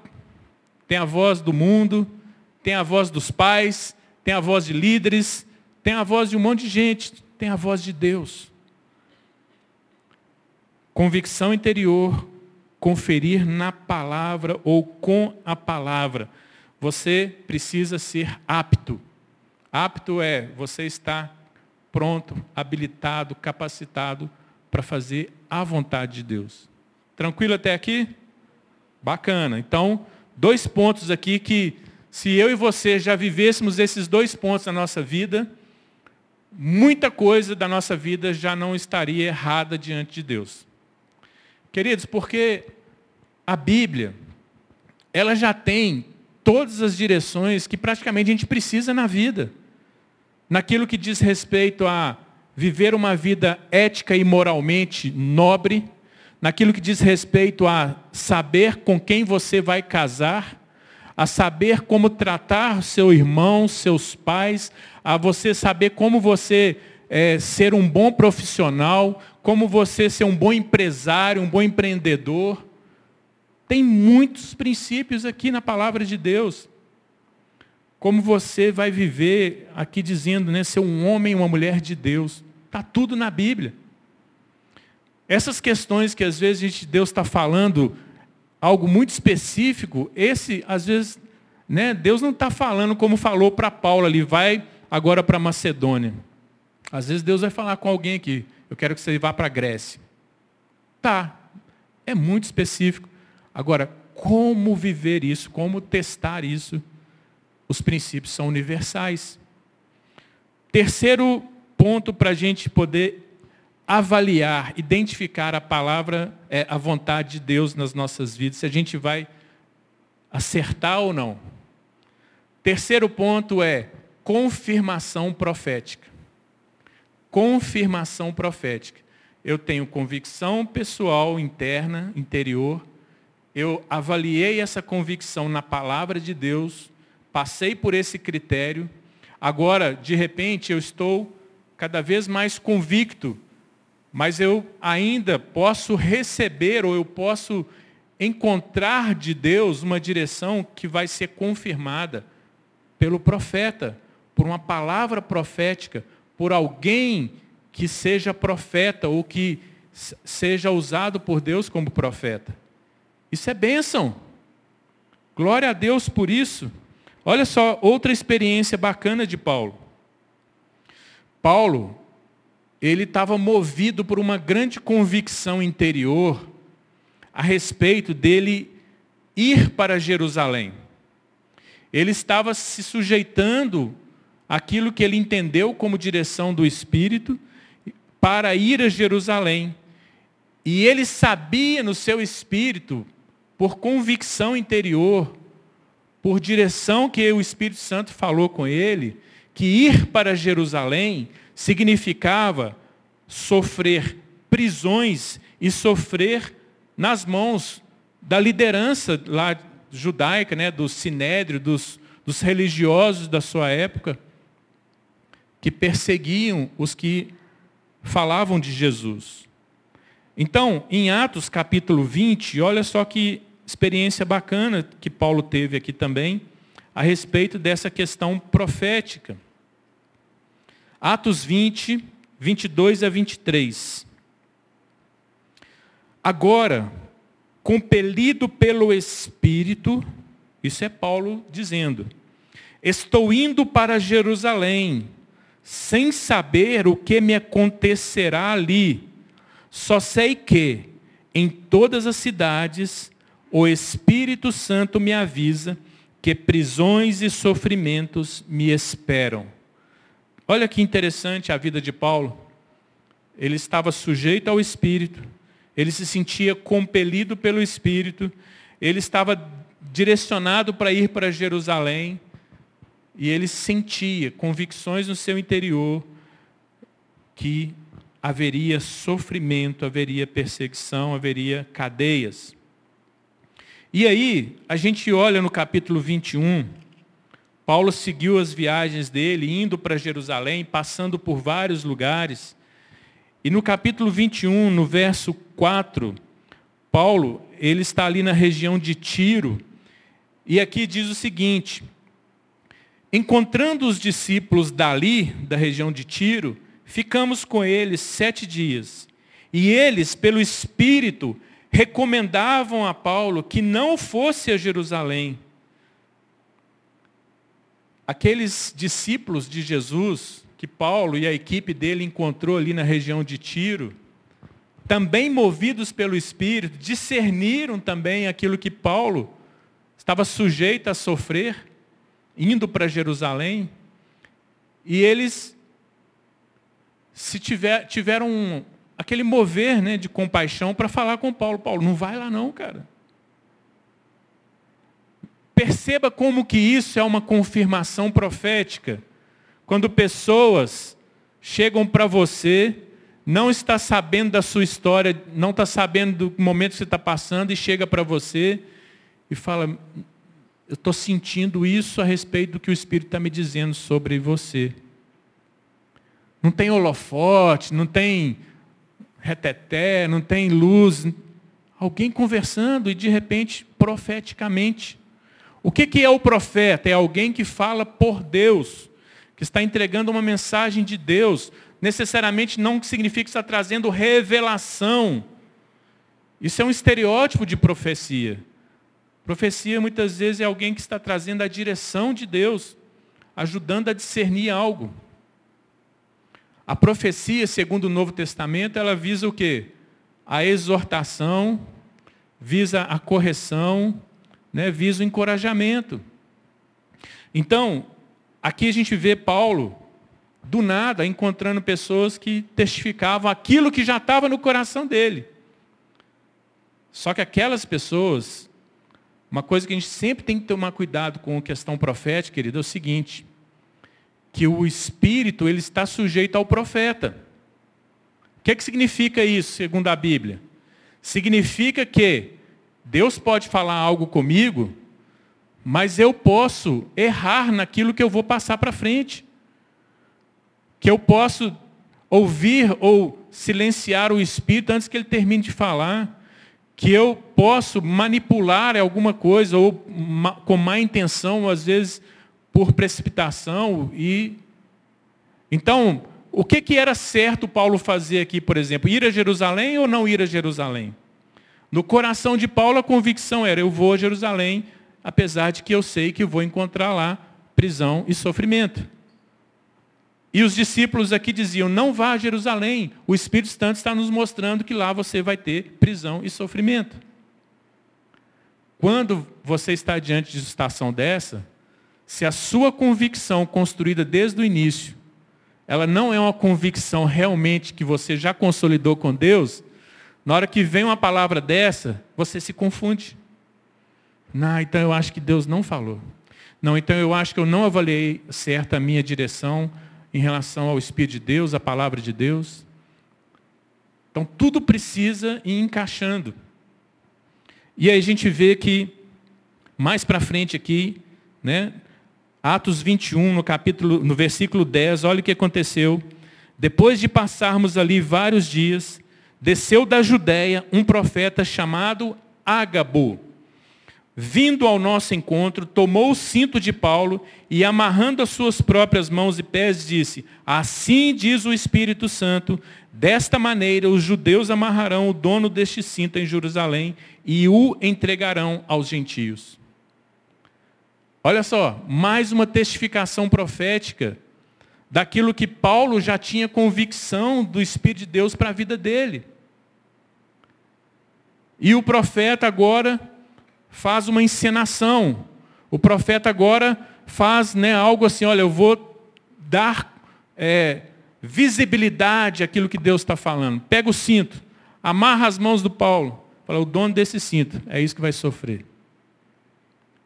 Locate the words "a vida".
261.53-261.83, 548.49-548.77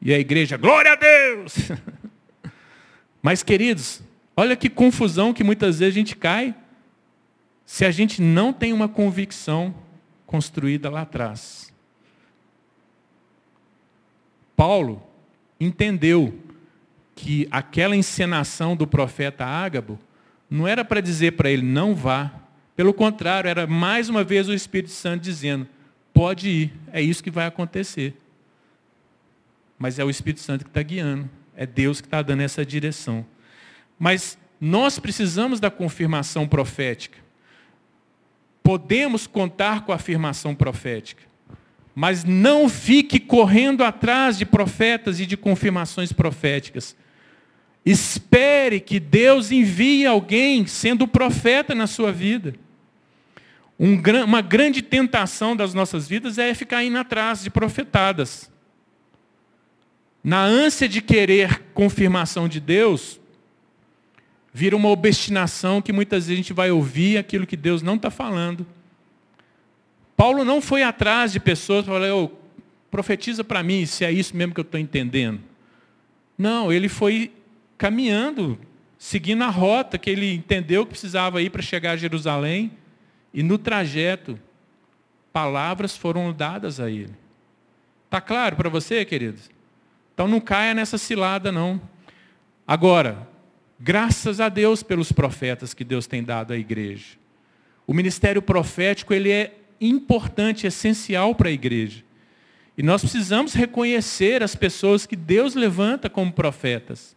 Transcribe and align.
E 0.01 0.12
a 0.12 0.18
igreja, 0.18 0.57
glória 0.57 0.92
a 0.92 0.96
Deus! 0.96 1.55
Mas, 3.22 3.42
queridos, 3.42 4.03
olha 4.37 4.57
que 4.57 4.68
confusão 4.68 5.33
que 5.33 5.44
muitas 5.44 5.79
vezes 5.79 5.94
a 5.94 5.98
gente 5.98 6.16
cai 6.16 6.55
se 7.64 7.85
a 7.85 7.90
gente 7.90 8.20
não 8.20 8.53
tem 8.53 8.72
uma 8.72 8.88
convicção 8.88 9.72
construída 10.27 10.90
lá 10.90 11.03
atrás. 11.03 11.71
Paulo 14.62 15.03
entendeu 15.59 16.38
que 17.14 17.48
aquela 17.51 17.96
encenação 17.96 18.77
do 18.77 18.87
profeta 18.87 19.44
Ágabo 19.44 19.98
não 20.48 20.68
era 20.68 20.85
para 20.85 21.01
dizer 21.01 21.33
para 21.33 21.51
ele 21.51 21.62
não 21.62 21.94
vá. 21.94 22.31
Pelo 22.77 22.94
contrário, 22.94 23.48
era 23.48 23.66
mais 23.66 24.09
uma 24.09 24.22
vez 24.22 24.48
o 24.48 24.55
Espírito 24.55 24.92
Santo 24.92 25.22
dizendo: 25.22 25.66
pode 26.14 26.48
ir, 26.48 26.72
é 26.92 27.03
isso 27.03 27.22
que 27.22 27.31
vai 27.31 27.46
acontecer 27.46 28.14
mas 29.83 29.98
é 29.98 30.05
o 30.05 30.11
Espírito 30.11 30.40
Santo 30.40 30.64
que 30.64 30.70
está 30.70 30.81
guiando. 30.81 31.29
É 31.57 31.66
Deus 31.66 32.01
que 32.01 32.07
está 32.07 32.22
dando 32.22 32.42
essa 32.42 32.64
direção. 32.64 33.27
Mas 33.98 34.38
nós 34.61 34.96
precisamos 34.96 35.59
da 35.59 35.72
confirmação 35.72 36.46
profética. 36.46 37.18
Podemos 38.62 39.27
contar 39.27 39.85
com 39.85 39.90
a 39.90 39.96
afirmação 39.96 40.55
profética. 40.55 41.25
Mas 41.94 42.24
não 42.24 42.68
fique 42.68 43.20
correndo 43.20 43.85
atrás 43.85 44.38
de 44.38 44.46
profetas 44.46 45.20
e 45.20 45.26
de 45.26 45.37
confirmações 45.37 46.12
proféticas. 46.12 46.96
Espere 47.85 48.81
que 48.81 48.98
Deus 48.98 49.50
envie 49.50 50.07
alguém 50.07 50.66
sendo 50.66 51.07
profeta 51.07 51.74
na 51.74 51.87
sua 51.87 52.12
vida. 52.12 52.55
Um, 53.78 54.00
uma 54.24 54.40
grande 54.40 54.81
tentação 54.81 55.55
das 55.57 55.74
nossas 55.74 56.09
vidas 56.09 56.38
é 56.38 56.55
ficar 56.55 56.85
indo 56.85 56.98
atrás 56.98 57.42
de 57.42 57.50
profetadas 57.50 58.52
na 60.22 60.42
ânsia 60.44 60.88
de 60.88 61.02
querer 61.02 61.62
confirmação 61.74 62.48
de 62.48 62.61
Deus, 62.61 63.20
vira 64.55 64.76
uma 64.76 64.88
obstinação 64.88 65.83
que 65.83 65.92
muitas 65.92 66.26
vezes 66.26 66.33
a 66.33 66.37
gente 66.37 66.52
vai 66.52 66.70
ouvir 66.70 67.18
aquilo 67.18 67.46
que 67.46 67.57
Deus 67.57 67.83
não 67.83 67.96
está 67.96 68.11
falando. 68.11 68.66
Paulo 70.22 70.44
não 70.44 70.61
foi 70.61 70.85
atrás 70.85 71.32
de 71.32 71.40
pessoas 71.40 71.85
para 71.85 71.94
falar, 71.94 72.14
oh, 72.14 72.30
profetiza 72.92 73.42
para 73.42 73.61
mim 73.61 73.85
se 73.85 74.04
é 74.04 74.12
isso 74.12 74.37
mesmo 74.37 74.54
que 74.54 74.61
eu 74.61 74.62
estou 74.62 74.78
entendendo. 74.78 75.40
Não, 76.38 76.72
ele 76.72 76.88
foi 76.88 77.32
caminhando, 77.76 78.56
seguindo 78.96 79.42
a 79.42 79.48
rota 79.48 79.98
que 79.98 80.08
ele 80.08 80.32
entendeu 80.32 80.85
que 80.85 80.90
precisava 80.90 81.42
ir 81.42 81.50
para 81.50 81.61
chegar 81.61 81.90
a 81.90 81.96
Jerusalém. 81.96 82.70
E 83.35 83.42
no 83.42 83.58
trajeto, 83.58 84.38
palavras 85.32 85.96
foram 85.96 86.32
dadas 86.32 86.78
a 86.78 86.88
ele. 86.88 87.16
Está 88.04 88.20
claro 88.20 88.54
para 88.54 88.68
você, 88.68 89.04
queridos? 89.04 89.50
Então 90.14 90.28
não 90.28 90.38
caia 90.38 90.72
nessa 90.72 90.98
cilada, 90.98 91.50
não. 91.50 91.82
Agora, 92.64 93.26
graças 93.76 94.38
a 94.38 94.48
Deus 94.48 94.85
pelos 94.85 95.11
profetas 95.11 95.74
que 95.74 95.82
Deus 95.82 96.06
tem 96.06 96.22
dado 96.22 96.52
à 96.52 96.56
igreja. 96.56 97.18
O 97.85 97.92
ministério 97.92 98.40
profético 98.40 99.12
ele 99.12 99.28
é 99.28 99.58
importante, 99.86 100.66
essencial 100.66 101.34
para 101.34 101.48
a 101.48 101.52
igreja. 101.52 102.04
E 102.76 102.82
nós 102.82 103.02
precisamos 103.02 103.52
reconhecer 103.52 104.42
as 104.42 104.54
pessoas 104.54 105.06
que 105.06 105.16
Deus 105.16 105.54
levanta 105.54 106.08
como 106.08 106.32
profetas. 106.32 107.14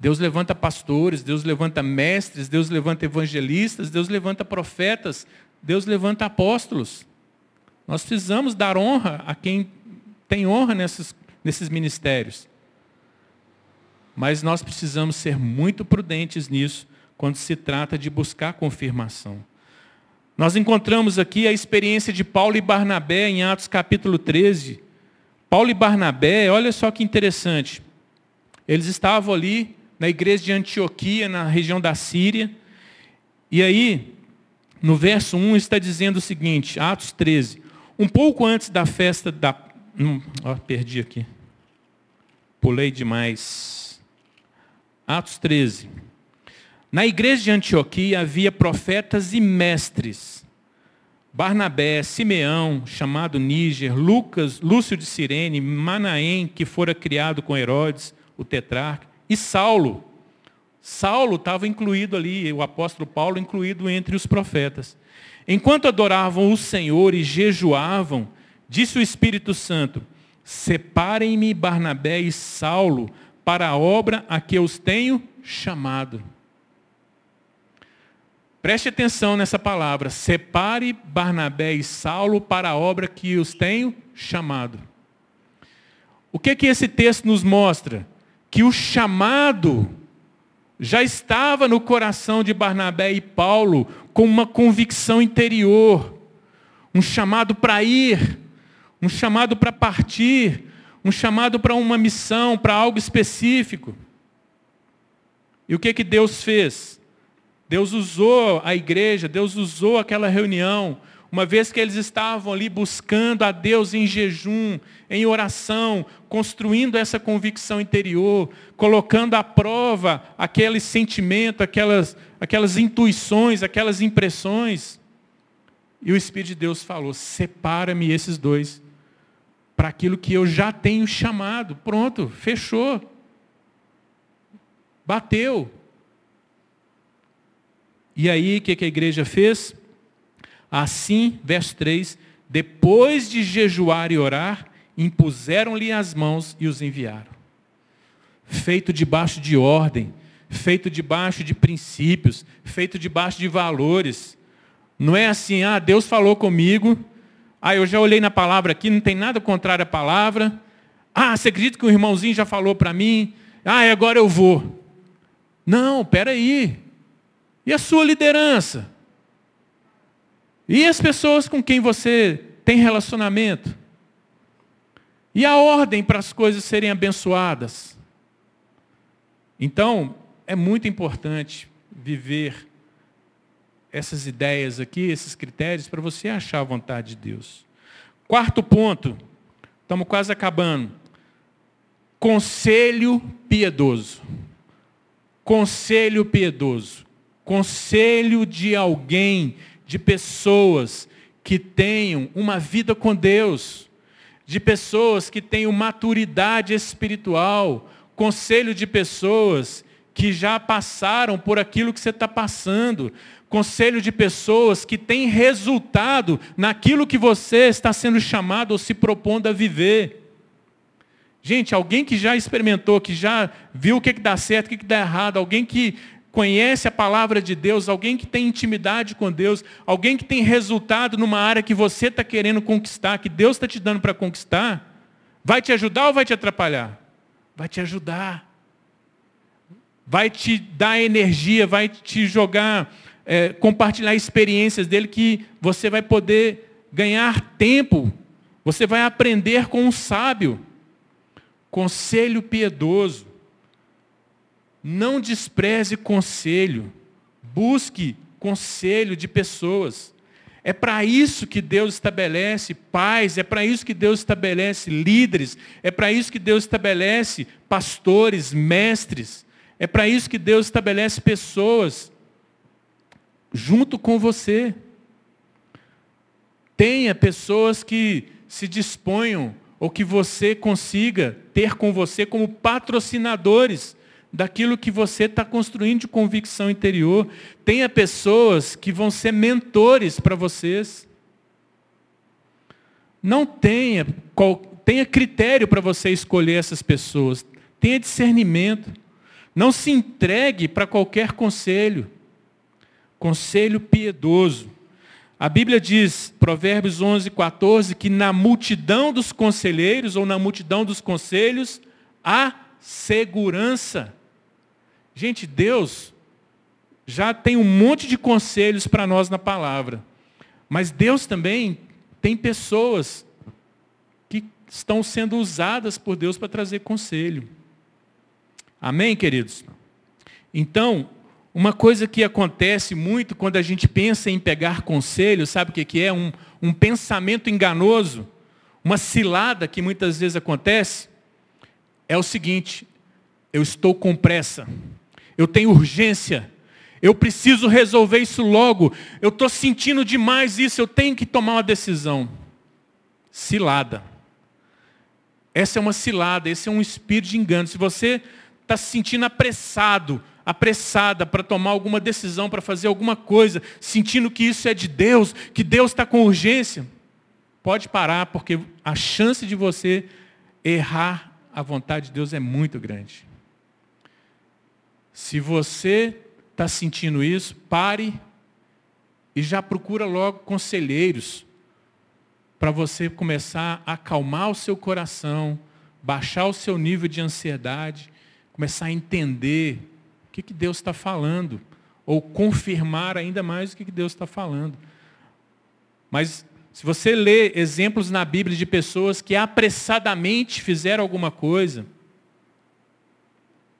Deus 0.00 0.18
levanta 0.18 0.54
pastores, 0.54 1.22
Deus 1.22 1.42
levanta 1.42 1.82
mestres, 1.82 2.48
Deus 2.48 2.70
levanta 2.70 3.04
evangelistas, 3.04 3.90
Deus 3.90 4.08
levanta 4.08 4.44
profetas, 4.44 5.26
Deus 5.62 5.86
levanta 5.86 6.26
apóstolos. 6.26 7.04
Nós 7.86 8.04
precisamos 8.04 8.54
dar 8.54 8.76
honra 8.76 9.22
a 9.26 9.34
quem 9.34 9.70
tem 10.28 10.46
honra 10.46 10.74
nesses, 10.74 11.14
nesses 11.42 11.68
ministérios. 11.68 12.48
Mas 14.14 14.42
nós 14.42 14.62
precisamos 14.62 15.16
ser 15.16 15.38
muito 15.38 15.84
prudentes 15.84 16.48
nisso 16.48 16.86
quando 17.16 17.36
se 17.36 17.56
trata 17.56 17.98
de 17.98 18.08
buscar 18.08 18.52
confirmação. 18.52 19.44
Nós 20.38 20.54
encontramos 20.54 21.18
aqui 21.18 21.48
a 21.48 21.52
experiência 21.52 22.12
de 22.12 22.22
Paulo 22.22 22.56
e 22.56 22.60
Barnabé 22.60 23.28
em 23.28 23.42
Atos 23.42 23.66
capítulo 23.66 24.16
13. 24.16 24.80
Paulo 25.50 25.68
e 25.68 25.74
Barnabé, 25.74 26.48
olha 26.48 26.70
só 26.70 26.92
que 26.92 27.02
interessante. 27.02 27.82
Eles 28.68 28.86
estavam 28.86 29.34
ali 29.34 29.74
na 29.98 30.08
igreja 30.08 30.44
de 30.44 30.52
Antioquia, 30.52 31.28
na 31.28 31.42
região 31.48 31.80
da 31.80 31.92
Síria. 31.96 32.48
E 33.50 33.60
aí, 33.60 34.14
no 34.80 34.94
verso 34.94 35.36
1 35.36 35.56
está 35.56 35.76
dizendo 35.76 36.18
o 36.18 36.20
seguinte, 36.20 36.78
Atos 36.78 37.10
13. 37.10 37.60
Um 37.98 38.06
pouco 38.06 38.46
antes 38.46 38.70
da 38.70 38.86
festa 38.86 39.32
da. 39.32 39.60
Hum, 39.98 40.22
ó, 40.44 40.54
perdi 40.54 41.00
aqui. 41.00 41.26
Pulei 42.60 42.92
demais. 42.92 44.00
Atos 45.04 45.36
13. 45.36 45.88
Na 46.90 47.06
igreja 47.06 47.42
de 47.42 47.50
Antioquia 47.50 48.20
havia 48.20 48.50
profetas 48.50 49.34
e 49.34 49.40
mestres. 49.40 50.42
Barnabé, 51.30 52.02
Simeão, 52.02 52.82
chamado 52.86 53.38
Níger, 53.38 53.94
Lucas, 53.94 54.62
Lúcio 54.62 54.96
de 54.96 55.04
Cirene, 55.04 55.60
Manaém, 55.60 56.46
que 56.46 56.64
fora 56.64 56.94
criado 56.94 57.42
com 57.42 57.54
Herodes, 57.54 58.14
o 58.38 58.44
tetrarca, 58.44 59.06
e 59.28 59.36
Saulo. 59.36 60.02
Saulo 60.80 61.36
estava 61.36 61.68
incluído 61.68 62.16
ali, 62.16 62.50
o 62.50 62.62
apóstolo 62.62 63.06
Paulo 63.06 63.38
incluído 63.38 63.90
entre 63.90 64.16
os 64.16 64.26
profetas. 64.26 64.96
Enquanto 65.46 65.88
adoravam 65.88 66.50
o 66.50 66.56
Senhor 66.56 67.14
e 67.14 67.22
jejuavam, 67.22 68.26
disse 68.66 68.98
o 68.98 69.02
Espírito 69.02 69.52
Santo: 69.52 70.02
Separem-me 70.42 71.52
Barnabé 71.52 72.18
e 72.18 72.32
Saulo 72.32 73.10
para 73.44 73.68
a 73.68 73.76
obra 73.76 74.24
a 74.26 74.40
que 74.40 74.58
os 74.58 74.78
tenho 74.78 75.22
chamado. 75.42 76.22
Preste 78.68 78.90
atenção 78.90 79.34
nessa 79.34 79.58
palavra. 79.58 80.10
Separe 80.10 80.92
Barnabé 80.92 81.72
e 81.72 81.82
Saulo 81.82 82.38
para 82.38 82.68
a 82.68 82.76
obra 82.76 83.08
que 83.08 83.38
os 83.38 83.54
tenho 83.54 83.96
chamado. 84.12 84.78
O 86.30 86.38
que 86.38 86.54
que 86.54 86.66
esse 86.66 86.86
texto 86.86 87.24
nos 87.24 87.42
mostra? 87.42 88.06
Que 88.50 88.62
o 88.62 88.70
chamado 88.70 89.88
já 90.78 91.02
estava 91.02 91.66
no 91.66 91.80
coração 91.80 92.44
de 92.44 92.52
Barnabé 92.52 93.10
e 93.10 93.22
Paulo 93.22 93.86
com 94.12 94.24
uma 94.24 94.46
convicção 94.46 95.22
interior, 95.22 96.18
um 96.94 97.00
chamado 97.00 97.54
para 97.54 97.82
ir, 97.82 98.38
um 99.00 99.08
chamado 99.08 99.56
para 99.56 99.72
partir, 99.72 100.66
um 101.02 101.10
chamado 101.10 101.58
para 101.58 101.74
uma 101.74 101.96
missão, 101.96 102.58
para 102.58 102.74
algo 102.74 102.98
específico. 102.98 103.96
E 105.66 105.74
o 105.74 105.78
que 105.78 105.94
que 105.94 106.04
Deus 106.04 106.42
fez? 106.44 106.97
Deus 107.68 107.92
usou 107.92 108.62
a 108.64 108.74
igreja, 108.74 109.28
Deus 109.28 109.54
usou 109.56 109.98
aquela 109.98 110.28
reunião, 110.28 110.98
uma 111.30 111.44
vez 111.44 111.70
que 111.70 111.78
eles 111.78 111.94
estavam 111.94 112.54
ali 112.54 112.70
buscando 112.70 113.42
a 113.42 113.52
Deus 113.52 113.92
em 113.92 114.06
jejum, 114.06 114.78
em 115.10 115.26
oração, 115.26 116.06
construindo 116.26 116.96
essa 116.96 117.20
convicção 117.20 117.78
interior, 117.80 118.48
colocando 118.76 119.34
à 119.34 119.44
prova 119.44 120.22
aquele 120.38 120.80
sentimento, 120.80 121.62
aquelas, 121.62 122.16
aquelas 122.40 122.78
intuições, 122.78 123.62
aquelas 123.62 124.00
impressões. 124.00 124.98
E 126.00 126.12
o 126.12 126.16
Espírito 126.16 126.48
de 126.48 126.54
Deus 126.54 126.82
falou: 126.82 127.12
separa-me 127.12 128.10
esses 128.10 128.38
dois 128.38 128.80
para 129.76 129.88
aquilo 129.88 130.16
que 130.16 130.32
eu 130.32 130.46
já 130.46 130.72
tenho 130.72 131.06
chamado. 131.06 131.76
Pronto, 131.76 132.28
fechou. 132.28 133.00
Bateu. 135.04 135.70
E 138.20 138.28
aí, 138.28 138.58
o 138.58 138.60
que, 138.60 138.84
a 138.84 138.88
igreja 138.88 139.24
fez? 139.24 139.76
Assim, 140.68 141.38
verso 141.44 141.76
3, 141.76 142.18
depois 142.50 143.30
de 143.30 143.44
jejuar 143.44 144.10
e 144.10 144.18
orar, 144.18 144.66
impuseram-lhe 144.96 145.92
as 145.92 146.14
mãos 146.14 146.56
e 146.58 146.66
os 146.66 146.82
enviaram. 146.82 147.30
Feito 148.44 148.92
debaixo 148.92 149.40
de 149.40 149.56
ordem, 149.56 150.12
feito 150.50 150.90
debaixo 150.90 151.44
de 151.44 151.54
princípios, 151.54 152.44
feito 152.64 152.98
debaixo 152.98 153.38
de 153.38 153.46
valores. 153.46 154.36
Não 154.98 155.16
é 155.16 155.28
assim, 155.28 155.62
ah, 155.62 155.78
Deus 155.78 156.08
falou 156.08 156.34
comigo, 156.34 156.98
ah, 157.62 157.76
eu 157.76 157.86
já 157.86 158.00
olhei 158.00 158.20
na 158.20 158.32
palavra 158.32 158.72
aqui, 158.72 158.90
não 158.90 159.00
tem 159.00 159.14
nada 159.14 159.40
contrário 159.40 159.84
à 159.84 159.86
palavra. 159.86 160.60
Ah, 161.14 161.36
você 161.36 161.50
acredita 161.50 161.78
que 161.78 161.86
o 161.86 161.90
irmãozinho 161.90 162.34
já 162.34 162.44
falou 162.44 162.74
para 162.74 162.92
mim? 162.92 163.32
Ah, 163.64 163.88
agora 163.92 164.18
eu 164.18 164.28
vou. 164.28 164.84
Não, 165.64 166.04
peraí. 166.04 166.87
E 167.68 167.72
a 167.74 167.76
sua 167.76 168.02
liderança? 168.02 168.90
E 170.66 170.86
as 170.86 171.02
pessoas 171.02 171.46
com 171.46 171.62
quem 171.62 171.80
você 171.80 172.42
tem 172.64 172.78
relacionamento? 172.78 173.76
E 175.34 175.44
a 175.44 175.54
ordem 175.54 176.02
para 176.02 176.18
as 176.18 176.32
coisas 176.32 176.64
serem 176.64 176.90
abençoadas? 176.90 177.98
Então, 179.60 180.14
é 180.46 180.56
muito 180.56 180.88
importante 180.88 181.70
viver 181.92 182.66
essas 183.92 184.26
ideias 184.26 184.80
aqui, 184.80 185.02
esses 185.02 185.34
critérios, 185.34 185.88
para 185.88 186.00
você 186.00 186.30
achar 186.30 186.60
a 186.60 186.64
vontade 186.64 187.16
de 187.16 187.16
Deus. 187.16 187.66
Quarto 188.26 188.62
ponto, 188.62 189.14
estamos 189.82 190.08
quase 190.08 190.32
acabando. 190.32 190.90
Conselho 192.18 193.20
piedoso. 193.46 194.22
Conselho 195.44 196.24
piedoso 196.24 197.06
conselho 197.48 198.44
de 198.44 198.76
alguém, 198.76 199.56
de 199.86 199.98
pessoas 199.98 201.08
que 201.42 201.58
tenham 201.58 202.28
uma 202.34 202.58
vida 202.58 202.94
com 202.94 203.14
Deus, 203.14 203.88
de 204.44 204.60
pessoas 204.60 205.30
que 205.30 205.40
tenham 205.40 205.72
maturidade 205.72 206.74
espiritual, 206.74 207.90
conselho 208.14 208.74
de 208.74 208.86
pessoas 208.86 209.82
que 210.12 210.30
já 210.30 210.60
passaram 210.60 211.38
por 211.38 211.58
aquilo 211.58 211.90
que 211.90 212.00
você 212.00 212.10
está 212.10 212.28
passando, 212.28 213.10
conselho 213.48 214.02
de 214.02 214.12
pessoas 214.12 214.84
que 214.84 214.98
têm 214.98 215.26
resultado 215.26 216.38
naquilo 216.54 217.06
que 217.06 217.16
você 217.16 217.68
está 217.68 217.94
sendo 217.94 218.20
chamado 218.20 218.72
ou 218.72 218.78
se 218.78 218.92
propondo 218.92 219.46
a 219.46 219.54
viver. 219.54 220.22
Gente, 221.40 221.74
alguém 221.74 222.04
que 222.04 222.18
já 222.18 222.36
experimentou, 222.36 223.00
que 223.00 223.14
já 223.14 223.48
viu 223.72 223.96
o 223.96 224.00
que, 224.02 224.12
que 224.12 224.20
dá 224.20 224.36
certo, 224.36 224.66
o 224.66 224.68
que, 224.68 224.76
que 224.76 224.84
dá 224.84 225.00
errado, 225.00 225.38
alguém 225.38 225.64
que 225.64 225.96
conhece 226.38 226.86
a 226.86 226.92
palavra 226.92 227.42
de 227.42 227.56
Deus, 227.56 227.88
alguém 227.88 228.16
que 228.16 228.24
tem 228.24 228.46
intimidade 228.46 229.16
com 229.16 229.32
Deus, 229.32 229.64
alguém 229.84 230.16
que 230.16 230.24
tem 230.24 230.40
resultado 230.40 231.18
numa 231.18 231.40
área 231.40 231.64
que 231.64 231.74
você 231.74 232.06
está 232.06 232.22
querendo 232.22 232.62
conquistar, 232.62 233.18
que 233.18 233.28
Deus 233.28 233.56
está 233.56 233.66
te 233.66 233.80
dando 233.80 233.98
para 233.98 234.14
conquistar, 234.14 235.02
vai 235.44 235.60
te 235.60 235.72
ajudar 235.72 236.06
ou 236.06 236.14
vai 236.14 236.24
te 236.24 236.32
atrapalhar? 236.32 236.96
Vai 237.56 237.68
te 237.68 237.80
ajudar. 237.80 238.48
Vai 240.06 240.30
te 240.30 240.58
dar 240.58 241.00
energia, 241.00 241.66
vai 241.66 241.88
te 241.88 242.24
jogar, 242.28 242.94
é, 243.26 243.48
compartilhar 243.48 244.14
experiências 244.14 244.86
dele 244.86 245.08
que 245.08 245.44
você 245.60 245.90
vai 245.90 246.02
poder 246.02 246.86
ganhar 246.92 247.56
tempo. 247.58 248.12
Você 248.64 248.86
vai 248.86 249.02
aprender 249.02 249.66
com 249.66 249.82
um 249.82 249.90
sábio. 249.90 250.64
Conselho 251.68 252.42
piedoso. 252.42 253.26
Não 254.82 255.20
despreze 255.20 255.96
conselho. 255.96 256.92
Busque 257.42 258.16
conselho 258.38 259.16
de 259.16 259.26
pessoas. 259.26 260.14
É 260.62 260.72
para 260.72 261.04
isso 261.04 261.46
que 261.46 261.62
Deus 261.62 261.94
estabelece 261.94 262.74
pais, 262.74 263.38
é 263.38 263.42
para 263.42 263.64
isso 263.64 263.86
que 263.86 263.94
Deus 263.94 264.20
estabelece 264.20 264.90
líderes, 264.90 265.56
é 265.82 265.90
para 265.90 266.12
isso 266.12 266.30
que 266.30 266.38
Deus 266.38 266.64
estabelece 266.64 267.46
pastores, 267.68 268.52
mestres, 268.52 269.46
é 269.78 269.86
para 269.86 270.06
isso 270.08 270.28
que 270.28 270.38
Deus 270.38 270.66
estabelece 270.66 271.20
pessoas 271.20 272.12
junto 273.52 273.98
com 273.98 274.18
você. 274.18 274.74
Tenha 276.76 277.14
pessoas 277.14 277.82
que 277.82 278.24
se 278.46 278.68
disponham 278.68 279.54
ou 279.80 279.88
que 279.88 280.04
você 280.04 280.54
consiga 280.54 281.36
ter 281.54 281.74
com 281.74 281.92
você 281.92 282.26
como 282.26 282.48
patrocinadores 282.48 283.96
daquilo 284.38 284.78
que 284.78 284.88
você 284.88 285.24
está 285.24 285.44
construindo 285.44 286.02
de 286.02 286.06
convicção 286.06 286.70
interior. 286.70 287.26
Tenha 287.64 287.88
pessoas 287.88 288.76
que 288.76 288.92
vão 288.92 289.10
ser 289.10 289.32
mentores 289.32 290.20
para 290.20 290.36
vocês. 290.36 291.08
Não 293.20 293.44
tenha, 293.44 294.06
tenha 294.84 295.04
critério 295.04 295.66
para 295.66 295.80
você 295.80 296.10
escolher 296.10 296.52
essas 296.52 296.82
pessoas. 296.82 297.44
Tenha 297.80 297.98
discernimento. 297.98 298.92
Não 299.56 299.72
se 299.72 299.90
entregue 299.90 300.68
para 300.68 300.86
qualquer 300.86 301.32
conselho. 301.32 302.08
Conselho 303.18 303.80
piedoso. 303.80 304.70
A 305.36 305.48
Bíblia 305.48 305.80
diz, 305.80 306.32
Provérbios 306.38 307.02
11, 307.02 307.28
14, 307.28 307.96
que 307.96 308.08
na 308.08 308.32
multidão 308.32 309.12
dos 309.12 309.32
conselheiros 309.32 310.14
ou 310.14 310.24
na 310.24 310.38
multidão 310.38 310.84
dos 310.84 311.00
conselhos 311.00 311.80
há 312.22 312.54
segurança. 312.78 314.16
Gente, 315.18 315.48
Deus 315.48 316.14
já 317.04 317.34
tem 317.34 317.56
um 317.56 317.64
monte 317.64 318.06
de 318.06 318.16
conselhos 318.16 318.86
para 318.86 319.04
nós 319.04 319.28
na 319.28 319.36
palavra. 319.36 320.00
Mas 320.68 320.92
Deus 320.92 321.26
também 321.26 321.76
tem 322.22 322.36
pessoas 322.36 323.26
que 324.28 324.44
estão 324.70 325.02
sendo 325.02 325.36
usadas 325.36 325.98
por 325.98 326.14
Deus 326.14 326.38
para 326.38 326.46
trazer 326.48 326.82
conselho. 326.82 327.48
Amém, 328.80 329.16
queridos? 329.16 329.64
Então, 330.54 331.10
uma 331.52 331.72
coisa 331.72 332.06
que 332.06 332.22
acontece 332.22 332.94
muito 332.94 333.34
quando 333.34 333.56
a 333.56 333.62
gente 333.62 333.88
pensa 333.88 334.30
em 334.30 334.38
pegar 334.38 334.82
conselho, 334.82 335.48
sabe 335.48 335.72
o 335.72 335.84
que 335.84 336.00
é? 336.00 336.12
Um, 336.12 336.30
um 336.62 336.72
pensamento 336.72 337.50
enganoso, 337.50 338.24
uma 338.84 338.96
cilada 338.96 339.66
que 339.66 339.82
muitas 339.82 340.20
vezes 340.20 340.36
acontece, 340.36 341.08
é 342.08 342.16
o 342.16 342.22
seguinte: 342.22 342.86
eu 343.52 343.62
estou 343.62 343.96
com 343.96 344.14
pressa 344.14 344.64
eu 345.38 345.46
tenho 345.46 345.70
urgência, 345.70 346.50
eu 347.00 347.14
preciso 347.14 347.68
resolver 347.68 348.18
isso 348.18 348.42
logo, 348.42 348.92
eu 349.22 349.28
estou 349.28 349.48
sentindo 349.48 350.04
demais 350.04 350.58
isso, 350.58 350.80
eu 350.80 350.88
tenho 350.88 351.14
que 351.14 351.24
tomar 351.24 351.52
uma 351.52 351.62
decisão. 351.62 352.28
Cilada. 353.30 354.02
Essa 355.54 355.78
é 355.78 355.80
uma 355.80 355.92
cilada, 355.92 356.50
esse 356.50 356.68
é 356.68 356.72
um 356.72 356.80
espírito 356.80 357.30
de 357.30 357.38
engano. 357.38 357.68
Se 357.68 357.78
você 357.78 358.20
está 358.62 358.76
se 358.76 358.90
sentindo 358.90 359.24
apressado, 359.24 360.20
apressada 360.44 361.24
para 361.24 361.44
tomar 361.44 361.70
alguma 361.70 362.00
decisão, 362.00 362.50
para 362.50 362.60
fazer 362.60 362.88
alguma 362.88 363.14
coisa, 363.14 363.62
sentindo 363.80 364.30
que 364.30 364.42
isso 364.42 364.68
é 364.68 364.74
de 364.74 364.88
Deus, 364.88 365.32
que 365.54 365.62
Deus 365.62 365.92
está 365.92 366.04
com 366.04 366.24
urgência, 366.24 366.84
pode 367.62 367.88
parar, 367.88 368.26
porque 368.26 368.58
a 368.84 368.96
chance 368.96 369.46
de 369.46 369.54
você 369.54 370.06
errar 370.64 371.32
a 371.54 371.62
vontade 371.62 372.06
de 372.06 372.12
Deus 372.12 372.32
é 372.32 372.40
muito 372.40 372.80
grande. 372.80 373.27
Se 375.20 375.40
você 375.40 376.16
está 376.52 376.68
sentindo 376.68 377.24
isso, 377.24 377.56
pare 377.68 378.14
e 379.34 379.42
já 379.42 379.60
procura 379.60 380.06
logo 380.06 380.38
conselheiros 380.38 381.44
para 382.56 382.70
você 382.70 383.10
começar 383.10 383.82
a 383.84 383.94
acalmar 383.94 384.48
o 384.48 384.54
seu 384.54 384.76
coração, 384.76 385.58
baixar 386.00 386.46
o 386.46 386.52
seu 386.52 386.78
nível 386.78 387.08
de 387.08 387.20
ansiedade, 387.20 388.12
começar 388.52 388.86
a 388.86 388.92
entender 388.92 389.80
o 390.28 390.30
que, 390.30 390.40
que 390.40 390.54
Deus 390.54 390.76
está 390.76 390.92
falando, 390.92 391.60
ou 392.06 392.22
confirmar 392.22 393.18
ainda 393.18 393.42
mais 393.42 393.72
o 393.72 393.76
que, 393.76 393.86
que 393.86 393.90
Deus 393.90 394.12
está 394.12 394.26
falando. 394.26 394.78
Mas 396.12 396.46
se 396.72 396.86
você 396.86 397.16
lê 397.16 397.52
exemplos 397.56 398.08
na 398.08 398.24
Bíblia 398.24 398.56
de 398.56 398.64
pessoas 398.64 399.20
que 399.20 399.34
apressadamente 399.34 400.62
fizeram 400.62 401.02
alguma 401.02 401.32
coisa, 401.32 401.84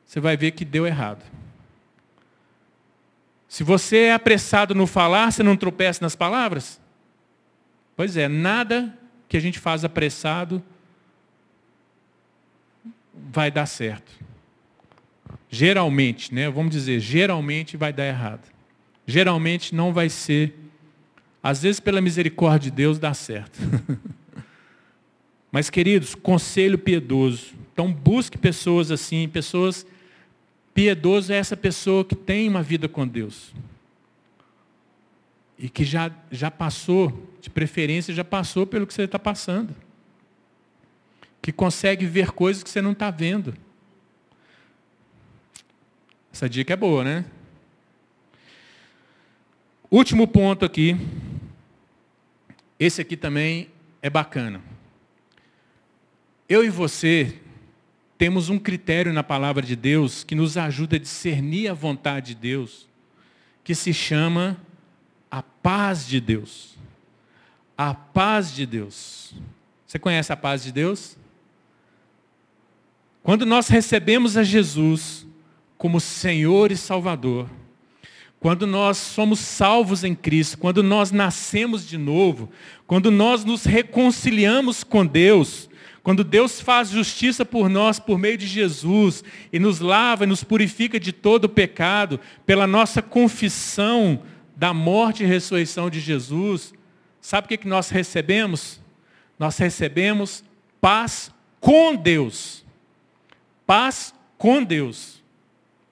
você 0.09 0.20
vai 0.20 0.38
ver 0.38 0.52
que 0.52 0.64
deu 0.64 0.86
errado. 0.86 1.22
Se 3.46 3.62
você 3.62 4.04
é 4.04 4.14
apressado 4.14 4.74
no 4.74 4.86
falar, 4.86 5.30
você 5.30 5.42
não 5.42 5.54
tropeça 5.54 6.02
nas 6.02 6.16
palavras? 6.16 6.80
Pois 7.94 8.16
é, 8.16 8.26
nada 8.26 8.98
que 9.28 9.36
a 9.36 9.40
gente 9.40 9.59
faz 9.59 9.84
apressado 9.84 10.62
vai 13.14 13.50
dar 13.50 13.66
certo. 13.66 14.11
Geralmente, 15.50 16.34
né? 16.34 16.48
Vamos 16.48 16.72
dizer, 16.72 17.00
geralmente 17.00 17.76
vai 17.76 17.92
dar 17.92 18.06
errado. 18.06 18.48
Geralmente 19.06 19.74
não 19.74 19.92
vai 19.92 20.09
ser. 20.09 20.54
Às 21.42 21.62
vezes, 21.62 21.80
pela 21.80 22.00
misericórdia 22.00 22.70
de 22.70 22.76
Deus, 22.76 22.98
dá 22.98 23.12
certo. 23.12 23.59
Mas, 25.52 25.68
queridos, 25.68 26.14
conselho 26.14 26.78
piedoso. 26.78 27.52
Então, 27.74 27.92
busque 27.92 28.38
pessoas 28.38 28.90
assim, 28.90 29.28
pessoas 29.28 29.86
Piedoso 30.79 31.33
é 31.33 31.37
essa 31.37 31.57
pessoa 31.57 32.05
que 32.05 32.14
tem 32.14 32.49
uma 32.49 32.62
vida 32.62 32.89
com 32.89 33.05
Deus. 33.05 33.53
E 35.59 35.68
que 35.68 35.83
já, 35.85 36.09
já 36.31 36.53
passou, 36.53 37.29
de 37.41 37.51
preferência, 37.51 38.14
já 38.14 38.22
passou 38.22 38.64
pelo 38.64 38.87
que 38.87 38.95
você 38.95 39.03
está 39.03 39.18
passando. 39.18 39.74
Que 41.43 41.51
consegue 41.51 42.07
ver 42.07 42.31
coisas 42.31 42.62
que 42.62 42.70
você 42.70 42.81
não 42.81 42.93
está 42.93 43.11
vendo. 43.11 43.57
Essa 46.33 46.49
dica 46.49 46.74
é 46.74 46.76
boa, 46.76 47.03
né? 47.03 47.24
Último 49.91 50.29
ponto 50.29 50.64
aqui. 50.64 50.97
Esse 52.79 53.01
aqui 53.01 53.16
também 53.16 53.68
é 54.01 54.09
bacana. 54.09 54.62
Eu 56.49 56.64
e 56.64 56.70
você 56.70 57.37
temos 58.19 58.51
um 58.51 58.59
critério 58.59 59.12
na 59.12 59.23
palavra 59.23 59.64
de 59.64 59.77
Deus 59.77 60.25
que 60.25 60.35
nos 60.35 60.57
ajuda 60.57 60.97
a 60.97 60.99
discernir 60.99 61.69
a 61.69 61.75
vontade 61.75 62.35
de 62.35 62.41
Deus, 62.41 62.89
que 63.62 63.77
se 63.77 63.95
chama 63.95 64.61
a 65.31 65.41
paz 65.41 66.05
de 66.05 66.21
Deus. 66.21 66.77
A 67.77 67.95
paz 67.95 68.53
de 68.53 68.66
Deus. 68.66 69.33
Você 69.87 70.01
conhece 70.01 70.33
a 70.33 70.37
paz 70.37 70.64
de 70.64 70.73
Deus? 70.73 71.16
Quando 73.23 73.47
nós 73.47 73.69
recebemos 73.69 74.37
a 74.37 74.43
Jesus 74.43 75.25
como 75.77 76.01
Senhor 76.01 76.73
e 76.73 76.77
Salvador, 76.77 77.49
quando 78.41 78.66
nós 78.66 78.97
somos 78.97 79.39
salvos 79.39 80.03
em 80.03 80.14
Cristo, 80.14 80.59
quando 80.59 80.83
nós 80.83 81.12
nascemos 81.12 81.87
de 81.87 81.97
novo, 81.97 82.51
quando 82.85 83.12
nós 83.12 83.45
nos 83.45 83.64
reconciliamos 83.64 84.83
com 84.83 85.07
Deus, 85.07 85.68
quando 86.09 86.24
Deus 86.24 86.59
faz 86.59 86.88
justiça 86.88 87.44
por 87.44 87.68
nós 87.68 88.00
por 88.00 88.18
meio 88.18 88.38
de 88.38 88.46
Jesus 88.46 89.22
e 89.52 89.59
nos 89.59 89.78
lava 89.78 90.24
e 90.24 90.26
nos 90.26 90.42
purifica 90.42 90.98
de 90.98 91.12
todo 91.12 91.44
o 91.44 91.48
pecado, 91.50 92.18
pela 92.46 92.66
nossa 92.66 93.02
confissão 93.02 94.22
da 94.56 94.72
morte 94.72 95.22
e 95.22 95.26
ressurreição 95.26 95.90
de 95.90 96.00
Jesus, 96.00 96.72
sabe 97.20 97.44
o 97.44 97.48
que, 97.50 97.59
que 97.59 97.68
nós 97.68 97.90
recebemos? 97.90 98.80
Nós 99.38 99.59
recebemos 99.59 100.42
paz 100.80 101.30
com 101.61 101.94
Deus. 101.94 102.64
Paz 103.66 104.14
com 104.38 104.64
Deus. 104.64 105.22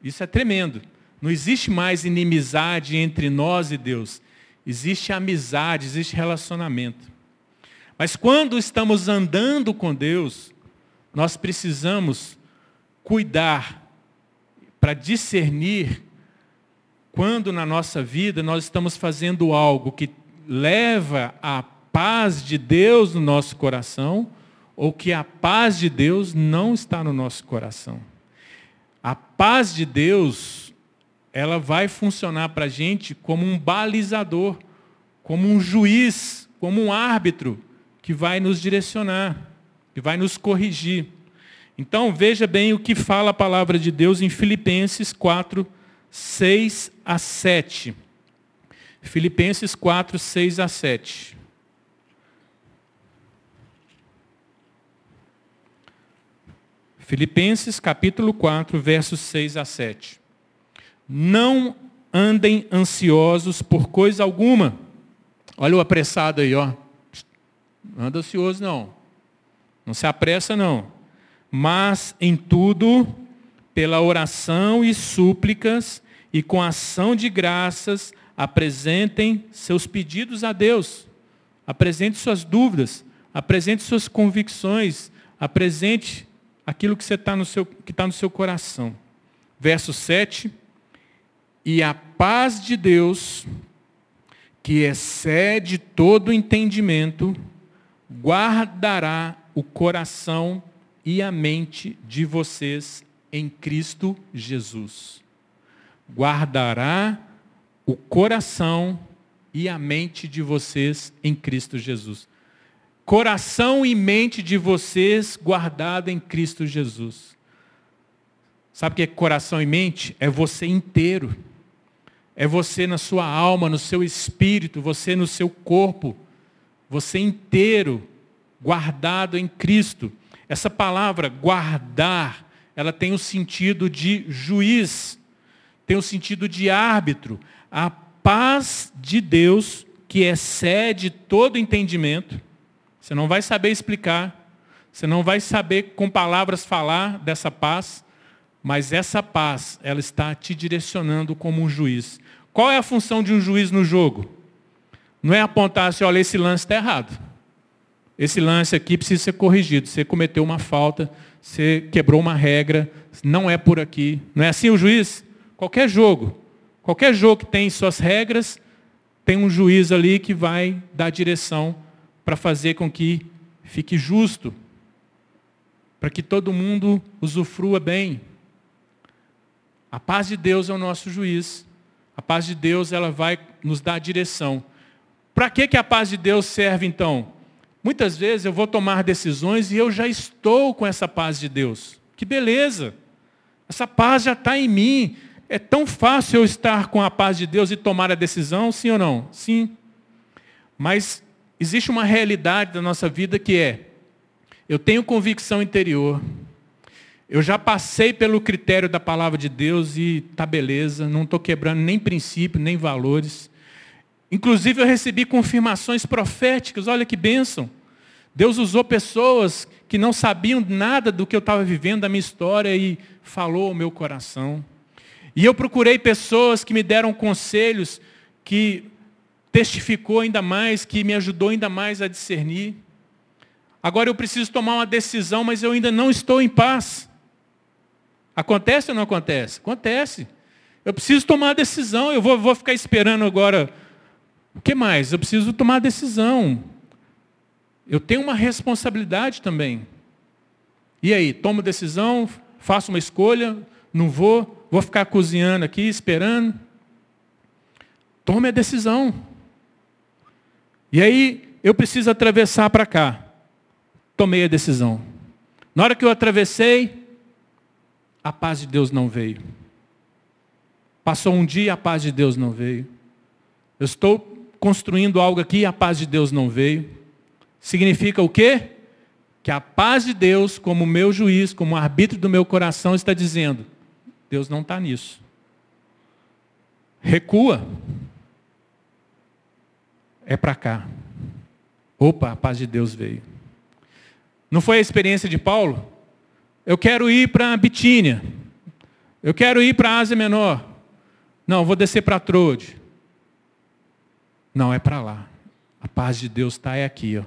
Isso 0.02 0.22
é 0.22 0.26
tremendo. 0.26 0.80
Não 1.20 1.30
existe 1.30 1.70
mais 1.70 2.06
inimizade 2.06 2.96
entre 2.96 3.28
nós 3.28 3.70
e 3.70 3.76
Deus. 3.76 4.22
Existe 4.66 5.12
amizade, 5.12 5.84
existe 5.84 6.16
relacionamento. 6.16 7.15
Mas 7.99 8.14
quando 8.14 8.59
estamos 8.59 9.09
andando 9.09 9.72
com 9.72 9.94
Deus, 9.94 10.53
nós 11.14 11.36
precisamos 11.36 12.38
cuidar 13.03 13.90
para 14.78 14.92
discernir 14.92 16.03
quando 17.11 17.51
na 17.53 17.64
nossa 17.64 18.03
vida 18.03 18.42
nós 18.42 18.64
estamos 18.64 18.97
fazendo 18.97 19.55
algo 19.55 19.90
que 19.90 20.11
leva 20.47 21.34
a 21.42 21.62
paz 21.90 22.44
de 22.44 22.59
Deus 22.59 23.14
no 23.14 23.20
nosso 23.22 23.57
coração 23.57 24.28
ou 24.76 24.92
que 24.92 25.14
a 25.14 25.24
paz 25.24 25.78
de 25.78 25.88
Deus 25.88 26.34
não 26.34 26.74
está 26.74 27.03
no 27.03 27.14
nosso 27.14 27.44
coração. 27.44 27.99
A 29.03 29.14
paz 29.14 29.74
de 29.74 29.86
Deus, 29.86 30.74
ela 31.32 31.59
vai 31.59 31.88
funcionar 31.88 32.51
para 32.51 32.66
a 32.66 32.68
gente 32.68 33.14
como 33.14 33.47
um 33.47 33.59
balizador, 33.59 34.59
como 35.22 35.49
um 35.49 35.59
juiz, 35.59 36.47
como 36.61 36.82
um 36.82 36.92
árbitro 36.92 37.59
que 38.07 38.14
vai 38.14 38.38
nos 38.38 38.62
direcionar, 38.62 39.36
que 39.92 40.00
vai 40.00 40.16
nos 40.16 40.36
corrigir. 40.36 41.07
Então, 41.76 42.14
veja 42.14 42.46
bem 42.46 42.72
o 42.72 42.78
que 42.78 42.94
fala 42.94 43.30
a 43.30 43.34
palavra 43.34 43.80
de 43.80 43.90
Deus 43.90 44.20
em 44.20 44.28
Filipenses 44.28 45.12
4, 45.12 45.66
6 46.09 46.92
a 47.04 47.18
7. 47.18 47.96
Filipenses 49.02 49.74
4, 49.74 50.20
6 50.20 50.61
a 50.61 50.68
7. 50.68 51.36
Filipenses 57.00 57.80
capítulo 57.80 58.32
4, 58.32 58.80
versos 58.80 59.18
6 59.18 59.57
a 59.57 59.64
7. 59.64 60.20
Não 61.09 61.74
andem 62.12 62.68
ansiosos 62.70 63.62
por 63.62 63.88
coisa 63.88 64.22
alguma. 64.22 64.78
Olha 65.57 65.74
o 65.74 65.80
apressado 65.80 66.40
aí, 66.40 66.54
ó. 66.54 66.86
Não 67.95 68.07
anda 68.07 68.20
ansioso 68.20 68.62
não. 68.62 68.95
Não 69.84 69.95
se 69.95 70.07
apressa 70.07 70.57
não. 70.57 70.87
Mas 71.51 72.14
em 72.20 72.37
tudo, 72.37 73.07
pela 73.74 74.01
oração 74.01 74.84
e 74.84 74.95
súplicas 74.95 76.03
e 76.32 76.43
com 76.43 76.62
ação 76.62 77.14
de 77.14 77.28
graças, 77.28 78.12
apresentem 78.37 79.45
seus 79.53 79.87
pedidos 79.87 80.43
a 80.43 80.53
Deus. 80.53 81.07
Apresente 81.66 82.18
suas 82.18 82.45
dúvidas, 82.45 83.05
apresente 83.32 83.82
suas 83.82 84.09
convicções, 84.09 85.11
apresente 85.39 86.26
aquilo 86.66 86.97
que 86.97 87.05
está 87.05 87.37
no, 87.37 87.45
seu, 87.45 87.64
que 87.64 87.93
tá 87.93 88.07
no 88.07 88.12
seu 88.12 88.28
coração. 88.28 88.95
Verso 89.59 89.93
7. 89.93 90.53
E 91.64 91.82
a 91.82 91.95
paz 91.95 92.64
de 92.64 92.76
Deus, 92.76 93.47
que 94.62 94.80
excede 94.80 95.78
todo 95.78 96.32
entendimento, 96.32 97.37
guardará 98.11 99.36
o 99.54 99.62
coração 99.62 100.62
e 101.04 101.22
a 101.22 101.30
mente 101.30 101.98
de 102.07 102.24
vocês 102.24 103.04
em 103.32 103.48
Cristo 103.48 104.16
Jesus. 104.32 105.22
Guardará 106.14 107.18
o 107.84 107.96
coração 107.96 108.98
e 109.52 109.68
a 109.68 109.78
mente 109.78 110.28
de 110.28 110.42
vocês 110.42 111.12
em 111.22 111.34
Cristo 111.34 111.78
Jesus 111.78 112.28
coração 113.07 113.86
e 113.86 113.94
mente 113.94 114.42
de 114.42 114.59
vocês 114.59 115.38
guardado 115.40 116.09
em 116.09 116.18
Cristo 116.18 116.66
Jesus. 116.66 117.36
Sabe 118.72 118.92
o 118.92 118.96
que 118.96 119.02
é 119.02 119.07
coração 119.07 119.62
e 119.62 119.64
mente? 119.64 120.14
É 120.18 120.28
você 120.28 120.66
inteiro. 120.66 121.34
É 122.34 122.46
você 122.46 122.86
na 122.86 122.98
sua 122.98 123.24
alma, 123.24 123.70
no 123.70 123.78
seu 123.78 124.02
espírito, 124.02 124.82
você 124.82 125.14
no 125.14 125.26
seu 125.26 125.48
corpo. 125.48 126.16
Você 126.89 127.18
inteiro 127.18 128.09
guardado 128.61 129.37
em 129.37 129.47
Cristo. 129.47 130.11
Essa 130.49 130.70
palavra 130.70 131.28
guardar, 131.28 132.49
ela 132.74 132.93
tem 132.93 133.12
o 133.12 133.18
sentido 133.18 133.91
de 133.91 134.24
juiz, 134.28 135.18
tem 135.87 135.97
o 135.97 136.03
sentido 136.03 136.49
de 136.49 136.70
árbitro. 136.70 137.39
A 137.70 137.91
paz 137.91 138.93
de 138.97 139.20
Deus, 139.20 139.87
que 140.09 140.20
excede 140.20 141.11
todo 141.11 141.59
entendimento, 141.59 142.41
você 143.01 143.14
não 143.14 143.28
vai 143.28 143.43
saber 143.43 143.70
explicar, 143.70 144.51
você 144.91 145.07
não 145.07 145.22
vai 145.22 145.41
saber 145.41 145.95
com 145.95 146.09
palavras 146.09 146.64
falar 146.64 147.18
dessa 147.18 147.51
paz, 147.51 148.05
mas 148.62 148.93
essa 148.93 149.22
paz, 149.22 149.78
ela 149.82 150.01
está 150.01 150.34
te 150.34 150.55
direcionando 150.55 151.37
como 151.37 151.62
um 151.62 151.68
juiz. 151.68 152.18
Qual 152.53 152.70
é 152.70 152.78
a 152.78 152.82
função 152.82 153.22
de 153.22 153.32
um 153.32 153.41
juiz 153.41 153.70
no 153.70 153.84
jogo? 153.84 154.28
Não 155.27 155.35
é 155.35 155.41
apontar 155.41 155.89
assim, 155.89 156.05
olha, 156.05 156.20
esse 156.20 156.39
lance 156.39 156.64
está 156.64 156.77
errado. 156.77 157.20
Esse 158.16 158.39
lance 158.39 158.77
aqui 158.77 158.97
precisa 158.97 159.24
ser 159.24 159.33
corrigido. 159.33 159.89
Você 159.89 160.05
cometeu 160.05 160.41
uma 160.41 160.57
falta, 160.57 161.11
você 161.43 161.89
quebrou 161.91 162.20
uma 162.20 162.33
regra, 162.33 162.89
não 163.24 163.51
é 163.51 163.59
por 163.59 163.81
aqui. 163.81 164.22
Não 164.33 164.45
é 164.45 164.51
assim 164.51 164.70
o 164.70 164.79
juiz? 164.79 165.24
Qualquer 165.57 165.89
jogo, 165.89 166.39
qualquer 166.81 167.12
jogo 167.12 167.41
que 167.41 167.47
tem 167.51 167.68
suas 167.68 167.99
regras, 167.99 168.61
tem 169.24 169.37
um 169.37 169.51
juiz 169.51 169.91
ali 169.91 170.20
que 170.20 170.33
vai 170.33 170.81
dar 170.95 171.11
direção 171.11 171.74
para 172.24 172.37
fazer 172.37 172.74
com 172.74 172.89
que 172.89 173.27
fique 173.64 173.99
justo, 173.99 174.55
para 175.99 176.09
que 176.09 176.22
todo 176.22 176.53
mundo 176.53 177.03
usufrua 177.20 177.81
bem. 177.81 178.20
A 179.91 179.99
paz 179.99 180.29
de 180.29 180.37
Deus 180.37 180.70
é 180.70 180.72
o 180.72 180.79
nosso 180.79 181.11
juiz. 181.11 181.66
A 182.16 182.22
paz 182.22 182.47
de 182.47 182.55
Deus 182.55 182.93
ela 182.93 183.11
vai 183.11 183.41
nos 183.61 183.81
dar 183.81 183.99
direção. 183.99 184.62
Para 185.37 185.51
que, 185.51 185.68
que 185.68 185.76
a 185.76 185.84
paz 185.84 186.09
de 186.09 186.16
Deus 186.16 186.47
serve 186.47 186.87
então? 186.87 187.28
Muitas 187.84 188.16
vezes 188.16 188.47
eu 188.47 188.53
vou 188.55 188.66
tomar 188.66 189.05
decisões 189.05 189.70
e 189.70 189.76
eu 189.76 189.91
já 189.93 190.09
estou 190.09 190.74
com 190.74 190.87
essa 190.87 191.07
paz 191.07 191.39
de 191.39 191.47
Deus. 191.47 192.01
Que 192.16 192.24
beleza! 192.24 192.95
Essa 193.68 193.87
paz 193.87 194.22
já 194.22 194.32
está 194.32 194.57
em 194.57 194.66
mim. 194.66 195.14
É 195.47 195.59
tão 195.59 195.87
fácil 195.87 196.39
eu 196.39 196.45
estar 196.45 196.87
com 196.87 197.03
a 197.03 197.11
paz 197.11 197.37
de 197.37 197.47
Deus 197.47 197.70
e 197.70 197.76
tomar 197.76 198.11
a 198.11 198.14
decisão, 198.14 198.72
sim 198.72 198.91
ou 198.91 198.99
não? 198.99 199.28
Sim. 199.30 199.76
Mas 200.78 201.22
existe 201.61 201.91
uma 201.91 202.03
realidade 202.03 202.72
da 202.72 202.80
nossa 202.80 203.07
vida 203.07 203.39
que 203.39 203.59
é, 203.59 203.91
eu 204.66 204.78
tenho 204.78 205.05
convicção 205.05 205.61
interior, 205.61 206.18
eu 207.28 207.43
já 207.43 207.59
passei 207.59 208.11
pelo 208.11 208.41
critério 208.41 208.89
da 208.89 208.99
palavra 208.99 209.37
de 209.37 209.51
Deus 209.51 209.99
e 209.99 210.24
tá 210.34 210.47
beleza, 210.47 211.07
não 211.07 211.24
estou 211.24 211.39
quebrando 211.39 211.80
nem 211.80 211.99
princípio, 211.99 212.59
nem 212.59 212.78
valores. 212.78 213.51
Inclusive 214.31 214.83
eu 214.83 214.87
recebi 214.87 215.24
confirmações 215.24 216.05
proféticas, 216.05 216.89
olha 216.89 217.05
que 217.05 217.16
bênção. 217.16 217.70
Deus 218.35 218.59
usou 218.59 218.85
pessoas 218.85 219.66
que 219.89 219.97
não 219.97 220.12
sabiam 220.12 220.64
nada 220.68 221.12
do 221.12 221.27
que 221.27 221.35
eu 221.35 221.39
estava 221.39 221.64
vivendo, 221.64 222.03
da 222.03 222.09
minha 222.09 222.20
história, 222.20 222.77
e 222.77 222.99
falou 223.22 223.68
ao 223.68 223.74
meu 223.74 223.91
coração. 223.91 224.64
E 225.35 225.45
eu 225.45 225.55
procurei 225.55 225.99
pessoas 225.99 226.64
que 226.64 226.74
me 226.74 226.83
deram 226.83 227.12
conselhos 227.12 228.01
que 228.45 228.85
testificou 229.53 230.20
ainda 230.20 230.43
mais, 230.43 230.85
que 230.85 231.05
me 231.05 231.14
ajudou 231.14 231.51
ainda 231.51 231.68
mais 231.68 232.03
a 232.03 232.09
discernir. 232.09 232.74
Agora 233.83 234.11
eu 234.11 234.14
preciso 234.14 234.51
tomar 234.51 234.74
uma 234.74 234.87
decisão, 234.87 235.45
mas 235.45 235.62
eu 235.62 235.72
ainda 235.72 235.93
não 235.93 236.11
estou 236.11 236.43
em 236.43 236.49
paz. 236.49 237.09
Acontece 238.35 238.91
ou 238.91 238.95
não 238.95 239.05
acontece? 239.05 239.61
Acontece. 239.61 240.29
Eu 240.85 240.93
preciso 240.93 241.27
tomar 241.27 241.51
a 241.51 241.55
decisão, 241.55 242.12
eu 242.12 242.20
vou, 242.20 242.39
vou 242.39 242.55
ficar 242.55 242.74
esperando 242.74 243.24
agora. 243.24 243.72
O 244.57 244.61
que 244.61 244.74
mais? 244.74 245.12
Eu 245.12 245.18
preciso 245.18 245.52
tomar 245.52 245.78
decisão. 245.78 246.64
Eu 247.86 248.00
tenho 248.00 248.22
uma 248.22 248.34
responsabilidade 248.34 249.42
também. 249.42 249.86
E 251.02 251.14
aí, 251.14 251.32
tomo 251.32 251.62
decisão, 251.62 252.28
faço 252.59 252.90
uma 252.90 252.98
escolha, 252.98 253.57
não 253.92 254.11
vou, 254.11 254.66
vou 254.70 254.82
ficar 254.82 255.04
cozinhando 255.07 255.64
aqui, 255.64 255.82
esperando. 255.82 256.59
Tome 258.24 258.48
a 258.48 258.50
decisão. 258.50 259.14
E 260.90 261.00
aí 261.00 261.57
eu 261.62 261.74
preciso 261.74 262.11
atravessar 262.11 262.70
para 262.70 262.86
cá. 262.86 263.24
Tomei 264.16 264.44
a 264.44 264.48
decisão. 264.48 265.00
Na 265.74 265.84
hora 265.84 265.94
que 265.94 266.04
eu 266.04 266.11
atravessei, 266.11 267.07
a 268.24 268.32
paz 268.32 268.61
de 268.61 268.66
Deus 268.66 268.90
não 268.90 269.09
veio. 269.09 269.40
Passou 271.04 271.34
um 271.34 271.44
dia, 271.46 271.74
a 271.74 271.76
paz 271.76 272.02
de 272.02 272.11
Deus 272.11 272.36
não 272.36 272.50
veio. 272.50 272.88
Eu 273.78 273.84
estou 273.84 274.36
construindo 274.66 275.20
algo 275.20 275.40
aqui, 275.40 275.64
a 275.64 275.72
paz 275.72 275.96
de 275.96 276.06
Deus 276.06 276.32
não 276.32 276.50
veio. 276.50 276.90
Significa 277.60 278.20
o 278.20 278.28
quê? 278.28 278.70
Que 279.40 279.52
a 279.52 279.60
paz 279.60 280.04
de 280.04 280.12
Deus, 280.12 280.58
como 280.58 280.84
meu 280.84 281.12
juiz, 281.12 281.52
como 281.52 281.76
arbítrio 281.76 282.20
do 282.20 282.28
meu 282.28 282.44
coração, 282.44 282.92
está 282.92 283.14
dizendo: 283.14 283.64
Deus 284.28 284.48
não 284.48 284.62
está 284.62 284.80
nisso. 284.80 285.20
Recua 287.00 287.64
é 290.26 290.36
para 290.36 290.56
cá. 290.56 290.88
Opa, 291.96 292.32
a 292.32 292.36
paz 292.36 292.58
de 292.58 292.66
Deus 292.66 292.92
veio. 292.92 293.22
Não 294.50 294.60
foi 294.60 294.78
a 294.78 294.80
experiência 294.80 295.28
de 295.28 295.38
Paulo? 295.38 295.92
Eu 296.66 296.76
quero 296.76 297.08
ir 297.08 297.28
para 297.28 297.56
Bitínia. 297.56 298.20
Eu 299.22 299.32
quero 299.32 299.62
ir 299.62 299.74
para 299.74 299.90
a 299.90 299.98
Ásia 300.00 300.16
Menor. 300.16 300.68
Não, 301.46 301.64
vou 301.64 301.76
descer 301.76 302.02
para 302.02 302.18
Trode. 302.18 302.84
Não, 304.57 304.72
é 304.72 304.78
para 304.78 305.02
lá. 305.02 305.28
A 305.78 305.86
paz 305.86 306.18
de 306.18 306.30
Deus 306.30 306.54
está 306.54 306.76
é 306.76 306.86
aqui. 306.86 307.18
Ó. 307.18 307.24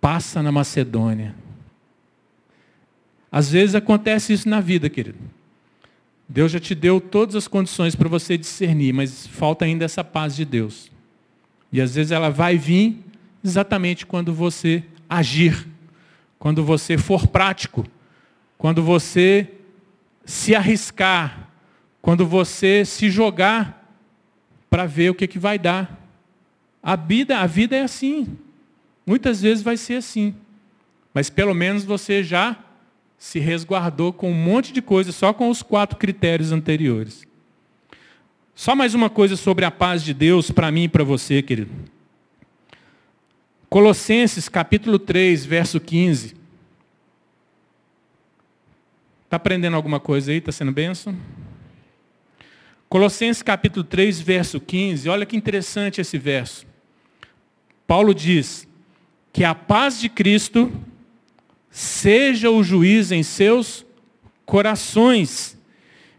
Passa 0.00 0.40
na 0.40 0.52
Macedônia. 0.52 1.34
Às 3.32 3.50
vezes 3.50 3.74
acontece 3.74 4.32
isso 4.32 4.48
na 4.48 4.60
vida, 4.60 4.88
querido. 4.88 5.18
Deus 6.28 6.52
já 6.52 6.60
te 6.60 6.72
deu 6.72 7.00
todas 7.00 7.34
as 7.34 7.48
condições 7.48 7.96
para 7.96 8.08
você 8.08 8.38
discernir, 8.38 8.92
mas 8.92 9.26
falta 9.26 9.64
ainda 9.64 9.84
essa 9.84 10.04
paz 10.04 10.36
de 10.36 10.44
Deus. 10.44 10.88
E 11.72 11.80
às 11.80 11.96
vezes 11.96 12.12
ela 12.12 12.30
vai 12.30 12.56
vir 12.56 13.04
exatamente 13.42 14.06
quando 14.06 14.32
você 14.32 14.84
agir, 15.10 15.66
quando 16.38 16.64
você 16.64 16.96
for 16.96 17.26
prático, 17.26 17.84
quando 18.56 18.84
você 18.84 19.50
se 20.24 20.54
arriscar, 20.54 21.48
quando 22.00 22.24
você 22.24 22.84
se 22.84 23.10
jogar 23.10 23.92
para 24.70 24.86
ver 24.86 25.10
o 25.10 25.14
que, 25.14 25.26
que 25.26 25.40
vai 25.40 25.58
dar. 25.58 26.05
A 26.86 26.94
vida, 26.94 27.38
a 27.38 27.48
vida 27.48 27.74
é 27.74 27.82
assim. 27.82 28.38
Muitas 29.04 29.42
vezes 29.42 29.60
vai 29.60 29.76
ser 29.76 29.94
assim. 29.94 30.32
Mas 31.12 31.28
pelo 31.28 31.52
menos 31.52 31.82
você 31.82 32.22
já 32.22 32.56
se 33.18 33.40
resguardou 33.40 34.12
com 34.12 34.30
um 34.30 34.34
monte 34.34 34.72
de 34.72 34.80
coisa, 34.80 35.10
só 35.10 35.32
com 35.32 35.50
os 35.50 35.64
quatro 35.64 35.98
critérios 35.98 36.52
anteriores. 36.52 37.26
Só 38.54 38.76
mais 38.76 38.94
uma 38.94 39.10
coisa 39.10 39.34
sobre 39.34 39.64
a 39.64 39.70
paz 39.72 40.00
de 40.04 40.14
Deus 40.14 40.52
para 40.52 40.70
mim 40.70 40.84
e 40.84 40.88
para 40.88 41.02
você, 41.02 41.42
querido. 41.42 41.72
Colossenses 43.68 44.48
capítulo 44.48 44.96
3, 44.96 45.44
verso 45.44 45.80
15. 45.80 46.36
Está 49.24 49.38
aprendendo 49.38 49.74
alguma 49.74 49.98
coisa 49.98 50.30
aí? 50.30 50.38
Está 50.38 50.52
sendo 50.52 50.70
benção? 50.70 51.16
Colossenses 52.88 53.42
capítulo 53.42 53.82
3, 53.82 54.20
verso 54.20 54.60
15. 54.60 55.08
Olha 55.08 55.26
que 55.26 55.36
interessante 55.36 56.00
esse 56.00 56.16
verso. 56.16 56.75
Paulo 57.86 58.14
diz 58.14 58.66
que 59.32 59.44
a 59.44 59.54
paz 59.54 60.00
de 60.00 60.08
Cristo 60.08 60.72
seja 61.70 62.50
o 62.50 62.62
juiz 62.62 63.12
em 63.12 63.22
seus 63.22 63.84
corações, 64.44 65.58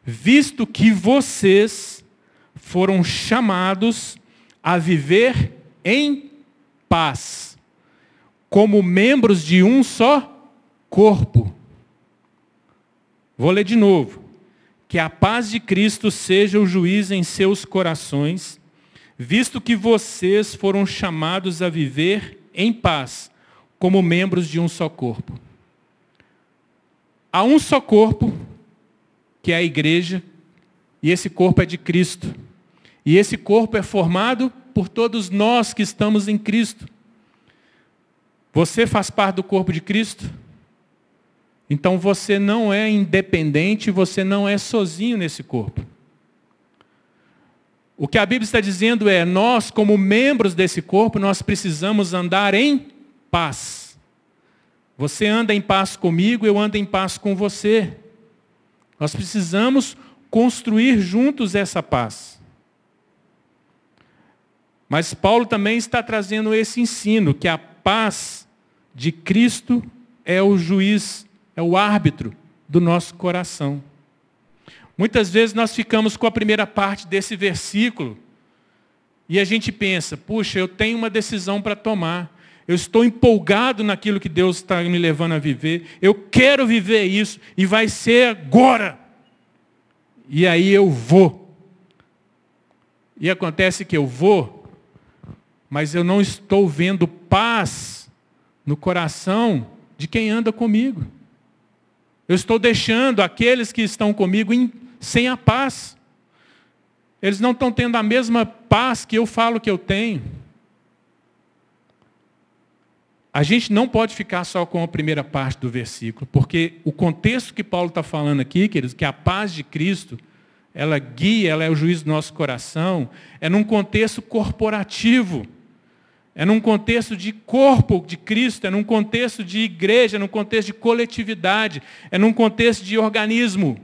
visto 0.04 0.68
que 0.68 0.92
vocês 0.92 2.04
foram 2.56 3.04
chamados 3.04 4.18
a 4.62 4.78
viver 4.78 5.54
em 5.84 6.30
paz, 6.88 7.58
como 8.50 8.84
membros 8.84 9.44
de 9.44 9.64
um 9.64 9.84
só 9.84 10.52
corpo. 10.90 11.54
Vou 13.38 13.52
ler 13.52 13.64
de 13.64 13.76
novo. 13.76 14.26
Que 14.88 14.98
a 15.00 15.10
paz 15.10 15.50
de 15.50 15.60
Cristo 15.60 16.10
seja 16.10 16.60
o 16.60 16.66
juiz 16.66 17.12
em 17.12 17.22
seus 17.22 17.66
corações, 17.66 18.57
visto 19.18 19.60
que 19.60 19.76
vocês 19.76 20.54
foram 20.54 20.86
chamados 20.86 21.62
a 21.62 21.70
viver 21.70 22.38
em 22.54 22.72
paz, 22.72 23.32
como 23.80 24.02
membros 24.02 24.48
de 24.48 24.60
um 24.60 24.68
só 24.68 24.88
corpo. 24.88 25.40
Há 27.32 27.44
um 27.44 27.60
só 27.60 27.82
corpo, 27.82 28.34
que 29.42 29.52
é 29.52 29.56
a 29.56 29.64
igreja, 29.64 30.22
e 31.02 31.12
esse 31.12 31.30
corpo 31.30 31.62
é 31.62 31.66
de 31.66 31.78
Cristo. 31.78 32.34
E 33.06 33.18
esse 33.18 33.38
corpo 33.38 33.78
é 33.78 33.84
formado 33.84 34.52
por 34.74 34.90
todos 34.90 35.30
nós 35.30 35.74
que 35.74 35.82
estamos 35.82 36.28
em 36.28 36.38
Cristo. 36.38 36.88
Você 38.54 38.86
faz 38.86 39.10
parte 39.10 39.36
do 39.36 39.44
corpo 39.44 39.72
de 39.72 39.82
Cristo? 39.82 40.30
Então 41.70 41.98
você 41.98 42.40
não 42.40 42.74
é 42.74 42.90
independente, 42.90 43.92
você 43.92 44.24
não 44.24 44.48
é 44.48 44.58
sozinho 44.58 45.18
nesse 45.18 45.44
corpo. 45.44 45.86
O 47.98 48.08
que 48.08 48.20
a 48.20 48.26
Bíblia 48.26 48.46
está 48.46 48.62
dizendo 48.62 49.10
é, 49.10 49.26
nós 49.26 49.72
como 49.72 49.98
membros 49.98 50.54
desse 50.54 50.82
corpo, 50.82 51.18
nós 51.18 51.42
precisamos 51.42 52.14
andar 52.14 52.54
em 52.54 52.88
paz. 53.32 53.98
Você 54.96 55.26
anda 55.26 55.54
em 55.54 55.62
paz 55.62 55.96
comigo, 55.96 56.46
eu 56.46 56.60
ando 56.60 56.78
em 56.78 56.86
paz 56.86 57.18
com 57.18 57.36
você. 57.36 57.98
Nós 59.00 59.16
precisamos 59.16 59.98
construir 60.30 61.00
juntos 61.00 61.56
essa 61.56 61.82
paz. 61.82 62.40
Mas 64.88 65.14
Paulo 65.14 65.46
também 65.46 65.78
está 65.78 66.02
trazendo 66.02 66.54
esse 66.54 66.80
ensino, 66.80 67.34
que 67.34 67.48
a 67.48 67.58
paz 67.58 68.48
de 68.94 69.12
Cristo 69.12 69.84
é 70.24 70.42
o 70.42 70.58
juiz 70.58 71.28
é 71.56 71.62
o 71.62 71.76
árbitro 71.76 72.34
do 72.70 72.80
nosso 72.80 73.16
coração. 73.16 73.84
Muitas 74.98 75.30
vezes 75.30 75.54
nós 75.54 75.76
ficamos 75.76 76.18
com 76.18 76.26
a 76.26 76.32
primeira 76.32 76.66
parte 76.66 77.06
desse 77.06 77.36
versículo 77.36 78.18
e 79.30 79.40
a 79.40 79.44
gente 79.44 79.72
pensa, 79.72 80.16
puxa, 80.16 80.58
eu 80.58 80.68
tenho 80.68 80.98
uma 80.98 81.10
decisão 81.10 81.62
para 81.62 81.76
tomar. 81.76 82.36
Eu 82.68 82.76
estou 82.76 83.06
empolgado 83.06 83.84
naquilo 83.84 84.20
que 84.20 84.28
Deus 84.28 84.58
está 84.58 84.82
me 84.84 84.98
levando 84.98 85.34
a 85.34 85.40
viver. 85.40 85.86
Eu 86.02 86.14
quero 86.14 86.66
viver 86.66 87.04
isso 87.04 87.40
e 87.56 87.66
vai 87.66 87.88
ser 87.88 88.30
agora. 88.30 89.00
E 90.28 90.48
aí 90.48 90.70
eu 90.70 90.90
vou. 90.90 91.56
E 93.20 93.30
acontece 93.30 93.86
que 93.86 93.98
eu 93.98 94.06
vou, 94.06 94.66
mas 95.70 95.96
eu 95.96 96.04
não 96.04 96.22
estou 96.22 96.68
vendo 96.68 97.08
paz 97.08 98.10
no 98.66 98.76
coração 98.76 99.68
de 99.98 100.08
quem 100.08 100.30
anda 100.30 100.52
comigo. 100.52 101.06
Eu 102.28 102.36
estou 102.36 102.60
deixando 102.60 103.22
aqueles 103.22 103.72
que 103.72 103.82
estão 103.82 104.14
comigo 104.14 104.54
sem 105.00 105.28
a 105.28 105.38
paz. 105.38 105.98
Eles 107.22 107.40
não 107.40 107.52
estão 107.52 107.72
tendo 107.72 107.96
a 107.96 108.04
mesma 108.04 108.46
paz 108.46 109.06
que 109.06 109.18
eu 109.18 109.26
falo 109.26 109.60
que 109.60 109.70
eu 109.70 109.78
tenho. 109.78 110.22
A 113.34 113.44
gente 113.44 113.72
não 113.72 113.88
pode 113.88 114.16
ficar 114.16 114.44
só 114.44 114.66
com 114.66 114.84
a 114.84 114.88
primeira 114.88 115.24
parte 115.24 115.60
do 115.60 115.70
versículo, 115.70 116.28
porque 116.32 116.76
o 116.84 116.92
contexto 116.92 117.54
que 117.54 117.64
Paulo 117.64 117.90
está 117.90 118.02
falando 118.02 118.40
aqui, 118.40 118.68
queridos, 118.68 118.96
que 118.96 119.06
a 119.06 119.14
paz 119.14 119.54
de 119.54 119.64
Cristo, 119.64 120.18
ela 120.74 120.98
guia, 120.98 121.52
ela 121.52 121.64
é 121.64 121.70
o 121.70 121.76
juiz 121.76 122.02
do 122.02 122.10
nosso 122.10 122.34
coração, 122.34 123.10
é 123.40 123.48
num 123.48 123.64
contexto 123.64 124.22
corporativo. 124.22 125.46
É 126.40 126.46
num 126.46 126.60
contexto 126.60 127.18
de 127.18 127.32
corpo 127.32 128.04
de 128.06 128.16
Cristo, 128.16 128.68
é 128.68 128.70
num 128.70 128.84
contexto 128.84 129.44
de 129.44 129.58
igreja, 129.58 130.18
é 130.18 130.20
num 130.20 130.28
contexto 130.28 130.68
de 130.68 130.74
coletividade, 130.74 131.82
é 132.12 132.18
num 132.20 132.32
contexto 132.32 132.86
de 132.86 132.96
organismo. 132.96 133.76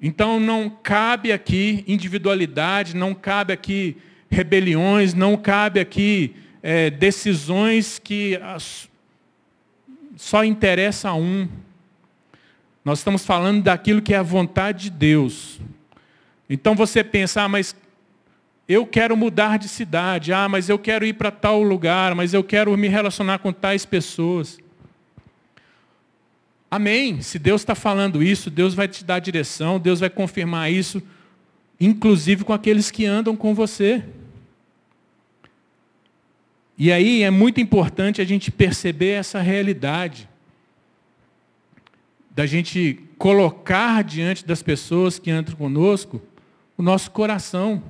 Então 0.00 0.38
não 0.38 0.70
cabe 0.70 1.32
aqui 1.32 1.84
individualidade, 1.86 2.94
não 2.94 3.14
cabe 3.14 3.52
aqui 3.52 3.96
rebeliões, 4.30 5.12
não 5.12 5.36
cabe 5.36 5.80
aqui 5.80 6.36
é, 6.62 6.90
decisões 6.90 7.98
que 7.98 8.36
as, 8.36 8.88
só 10.16 10.44
interessa 10.44 11.08
a 11.08 11.14
um. 11.14 11.48
Nós 12.84 12.98
estamos 12.98 13.24
falando 13.24 13.62
daquilo 13.62 14.00
que 14.00 14.14
é 14.14 14.18
a 14.18 14.22
vontade 14.22 14.84
de 14.84 14.90
Deus. 14.90 15.60
Então 16.48 16.74
você 16.74 17.02
pensa, 17.02 17.42
ah, 17.42 17.48
mas 17.48 17.74
eu 18.68 18.86
quero 18.86 19.16
mudar 19.16 19.58
de 19.58 19.68
cidade, 19.68 20.32
ah, 20.32 20.48
mas 20.48 20.68
eu 20.68 20.78
quero 20.78 21.04
ir 21.04 21.14
para 21.14 21.30
tal 21.30 21.62
lugar, 21.62 22.14
mas 22.14 22.32
eu 22.32 22.44
quero 22.44 22.76
me 22.76 22.86
relacionar 22.86 23.38
com 23.38 23.52
tais 23.52 23.84
pessoas. 23.84 24.58
Amém. 26.70 27.22
Se 27.22 27.38
Deus 27.38 27.62
está 27.62 27.74
falando 27.74 28.22
isso, 28.22 28.50
Deus 28.50 28.74
vai 28.74 28.86
te 28.86 29.04
dar 29.04 29.18
direção, 29.18 29.80
Deus 29.80 30.00
vai 30.00 30.10
confirmar 30.10 30.70
isso, 30.70 31.02
inclusive 31.80 32.44
com 32.44 32.52
aqueles 32.52 32.90
que 32.90 33.06
andam 33.06 33.34
com 33.34 33.54
você. 33.54 34.04
E 36.76 36.92
aí 36.92 37.22
é 37.22 37.30
muito 37.30 37.60
importante 37.60 38.20
a 38.20 38.24
gente 38.24 38.50
perceber 38.50 39.12
essa 39.12 39.40
realidade, 39.40 40.28
da 42.30 42.46
gente 42.46 43.00
colocar 43.18 44.04
diante 44.04 44.46
das 44.46 44.62
pessoas 44.62 45.18
que 45.18 45.30
andam 45.30 45.56
conosco 45.56 46.22
o 46.76 46.82
nosso 46.82 47.10
coração 47.10 47.82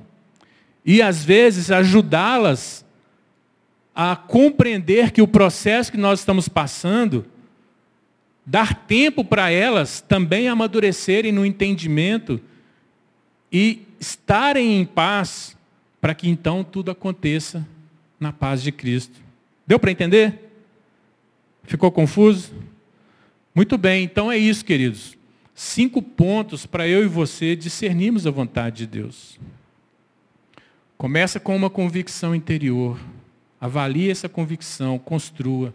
e 0.83 1.03
às 1.03 1.23
vezes 1.23 1.69
ajudá-las 1.69 2.83
a 3.93 4.15
compreender 4.15 5.11
que 5.11 5.21
o 5.21 5.27
processo 5.27 5.91
que 5.91 5.97
nós 5.97 6.19
estamos 6.19 6.49
passando, 6.49 7.25
dar 8.45 8.73
tempo 8.85 9.23
para 9.23 9.49
elas 9.49 10.01
também 10.01 10.47
amadurecerem 10.47 11.31
no 11.31 11.45
entendimento 11.45 12.41
e 13.51 13.83
estarem 13.99 14.79
em 14.79 14.85
paz, 14.85 15.57
para 15.99 16.13
que 16.15 16.29
então 16.29 16.63
tudo 16.63 16.91
aconteça 16.91 17.67
na 18.19 18.31
paz 18.31 18.61
de 18.61 18.71
Cristo. 18.71 19.19
Deu 19.67 19.79
para 19.79 19.91
entender? 19.91 20.51
Ficou 21.63 21.91
confuso? 21.91 22.51
Muito 23.53 23.77
bem, 23.77 24.03
então 24.03 24.31
é 24.31 24.37
isso, 24.37 24.63
queridos. 24.63 25.17
Cinco 25.53 26.01
pontos 26.01 26.65
para 26.65 26.87
eu 26.87 27.03
e 27.03 27.07
você 27.07 27.55
discernirmos 27.55 28.25
a 28.25 28.31
vontade 28.31 28.77
de 28.77 28.87
Deus. 28.87 29.37
Começa 30.97 31.39
com 31.39 31.55
uma 31.55 31.69
convicção 31.69 32.33
interior. 32.33 32.99
Avalie 33.59 34.09
essa 34.09 34.29
convicção, 34.29 34.97
construa. 34.97 35.73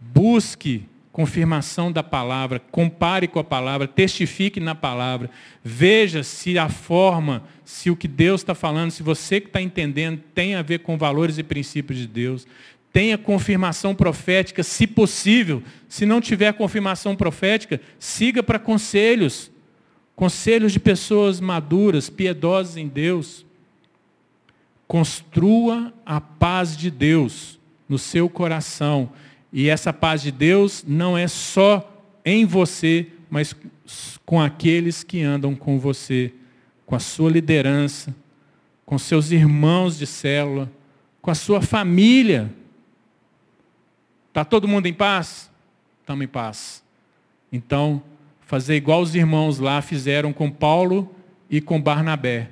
Busque 0.00 0.86
confirmação 1.12 1.90
da 1.90 2.02
palavra, 2.02 2.60
compare 2.70 3.26
com 3.26 3.38
a 3.38 3.44
palavra, 3.44 3.88
testifique 3.88 4.60
na 4.60 4.74
palavra. 4.74 5.28
Veja 5.62 6.22
se 6.22 6.58
a 6.58 6.68
forma, 6.68 7.42
se 7.64 7.90
o 7.90 7.96
que 7.96 8.06
Deus 8.06 8.40
está 8.40 8.54
falando, 8.54 8.92
se 8.92 9.02
você 9.02 9.40
que 9.40 9.48
está 9.48 9.60
entendendo, 9.60 10.22
tem 10.34 10.54
a 10.54 10.62
ver 10.62 10.80
com 10.80 10.96
valores 10.96 11.36
e 11.38 11.42
princípios 11.42 11.98
de 11.98 12.06
Deus. 12.06 12.46
Tenha 12.92 13.18
confirmação 13.18 13.94
profética, 13.94 14.62
se 14.62 14.86
possível. 14.86 15.62
Se 15.88 16.06
não 16.06 16.20
tiver 16.20 16.52
confirmação 16.54 17.14
profética, 17.16 17.80
siga 17.98 18.42
para 18.42 18.58
conselhos. 18.58 19.50
Conselhos 20.14 20.72
de 20.72 20.80
pessoas 20.80 21.40
maduras, 21.40 22.10
piedosas 22.10 22.76
em 22.76 22.86
Deus. 22.86 23.44
Construa 24.86 25.92
a 26.04 26.20
paz 26.20 26.76
de 26.76 26.90
Deus 26.90 27.58
no 27.88 27.98
seu 27.98 28.28
coração. 28.28 29.10
E 29.52 29.68
essa 29.68 29.92
paz 29.92 30.22
de 30.22 30.30
Deus 30.30 30.84
não 30.86 31.16
é 31.16 31.26
só 31.26 31.86
em 32.24 32.44
você, 32.44 33.08
mas 33.28 33.54
com 34.24 34.40
aqueles 34.40 35.02
que 35.02 35.22
andam 35.22 35.54
com 35.54 35.78
você, 35.78 36.32
com 36.86 36.94
a 36.94 37.00
sua 37.00 37.30
liderança, 37.30 38.14
com 38.84 38.98
seus 38.98 39.30
irmãos 39.30 39.98
de 39.98 40.06
célula, 40.06 40.70
com 41.22 41.30
a 41.30 41.34
sua 41.34 41.60
família. 41.60 42.52
Está 44.28 44.44
todo 44.44 44.68
mundo 44.68 44.86
em 44.86 44.94
paz? 44.94 45.50
Estamos 46.00 46.24
em 46.24 46.28
paz. 46.28 46.82
Então, 47.52 48.02
fazer 48.40 48.74
igual 48.74 49.00
os 49.00 49.14
irmãos 49.14 49.58
lá 49.58 49.80
fizeram 49.80 50.32
com 50.32 50.50
Paulo 50.50 51.14
e 51.48 51.60
com 51.60 51.80
Barnabé. 51.80 52.50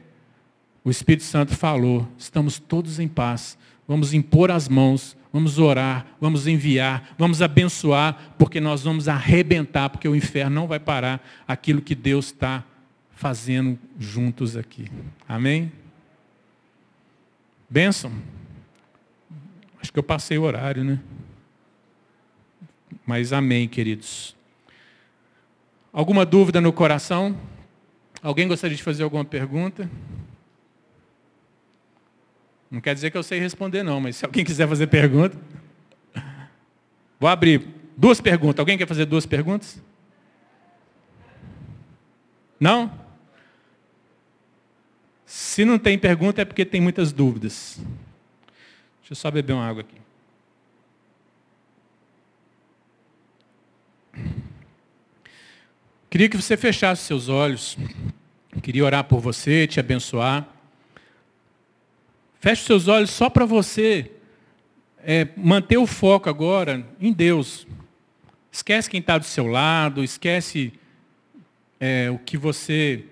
O 0.84 0.90
Espírito 0.90 1.24
Santo 1.24 1.56
falou: 1.56 2.06
estamos 2.16 2.58
todos 2.58 3.00
em 3.00 3.08
paz, 3.08 3.58
vamos 3.86 4.14
impor 4.14 4.50
as 4.50 4.68
mãos, 4.68 5.16
vamos 5.32 5.58
orar, 5.58 6.06
vamos 6.20 6.46
enviar, 6.46 7.14
vamos 7.18 7.42
abençoar, 7.42 8.34
porque 8.38 8.60
nós 8.60 8.82
vamos 8.82 9.08
arrebentar, 9.08 9.90
porque 9.90 10.08
o 10.08 10.16
inferno 10.16 10.54
não 10.54 10.66
vai 10.66 10.80
parar 10.80 11.26
aquilo 11.46 11.82
que 11.82 11.94
Deus 11.94 12.26
está 12.26 12.64
fazendo 13.10 13.78
juntos 13.98 14.56
aqui. 14.56 14.90
Amém? 15.28 15.72
Benção. 17.68 18.12
Acho 19.80 19.92
que 19.92 19.98
eu 19.98 20.02
passei 20.02 20.38
o 20.38 20.42
horário, 20.42 20.82
né? 20.82 21.00
Mas 23.06 23.32
amém, 23.32 23.68
queridos. 23.68 24.36
Alguma 25.92 26.24
dúvida 26.24 26.60
no 26.60 26.72
coração? 26.72 27.36
Alguém 28.22 28.48
gostaria 28.48 28.76
de 28.76 28.82
fazer 28.82 29.02
alguma 29.02 29.24
pergunta? 29.24 29.90
Não 32.70 32.80
quer 32.80 32.94
dizer 32.94 33.10
que 33.10 33.16
eu 33.16 33.22
sei 33.22 33.40
responder, 33.40 33.82
não, 33.82 34.00
mas 34.00 34.16
se 34.16 34.24
alguém 34.24 34.44
quiser 34.44 34.68
fazer 34.68 34.86
pergunta. 34.88 35.38
Vou 37.18 37.28
abrir 37.28 37.66
duas 37.96 38.20
perguntas. 38.20 38.60
Alguém 38.60 38.76
quer 38.76 38.86
fazer 38.86 39.06
duas 39.06 39.26
perguntas? 39.26 39.80
Não? 42.60 42.92
Se 45.24 45.64
não 45.64 45.78
tem 45.78 45.98
pergunta 45.98 46.42
é 46.42 46.44
porque 46.44 46.64
tem 46.64 46.80
muitas 46.80 47.12
dúvidas. 47.12 47.80
Deixa 49.00 49.12
eu 49.12 49.16
só 49.16 49.30
beber 49.30 49.52
uma 49.54 49.66
água 49.66 49.82
aqui. 49.82 49.98
Queria 56.10 56.28
que 56.28 56.36
você 56.36 56.56
fechasse 56.56 57.04
seus 57.04 57.28
olhos. 57.28 57.76
Queria 58.62 58.84
orar 58.84 59.04
por 59.04 59.20
você, 59.20 59.66
te 59.66 59.78
abençoar. 59.78 60.57
Feche 62.40 62.64
seus 62.64 62.86
olhos 62.86 63.10
só 63.10 63.28
para 63.28 63.44
você 63.44 64.12
é, 65.02 65.26
manter 65.36 65.76
o 65.76 65.86
foco 65.86 66.30
agora 66.30 66.86
em 67.00 67.12
Deus. 67.12 67.66
Esquece 68.52 68.88
quem 68.88 69.00
está 69.00 69.18
do 69.18 69.24
seu 69.24 69.46
lado, 69.46 70.04
esquece 70.04 70.72
é, 71.80 72.10
o 72.10 72.18
que 72.18 72.36
você 72.36 73.04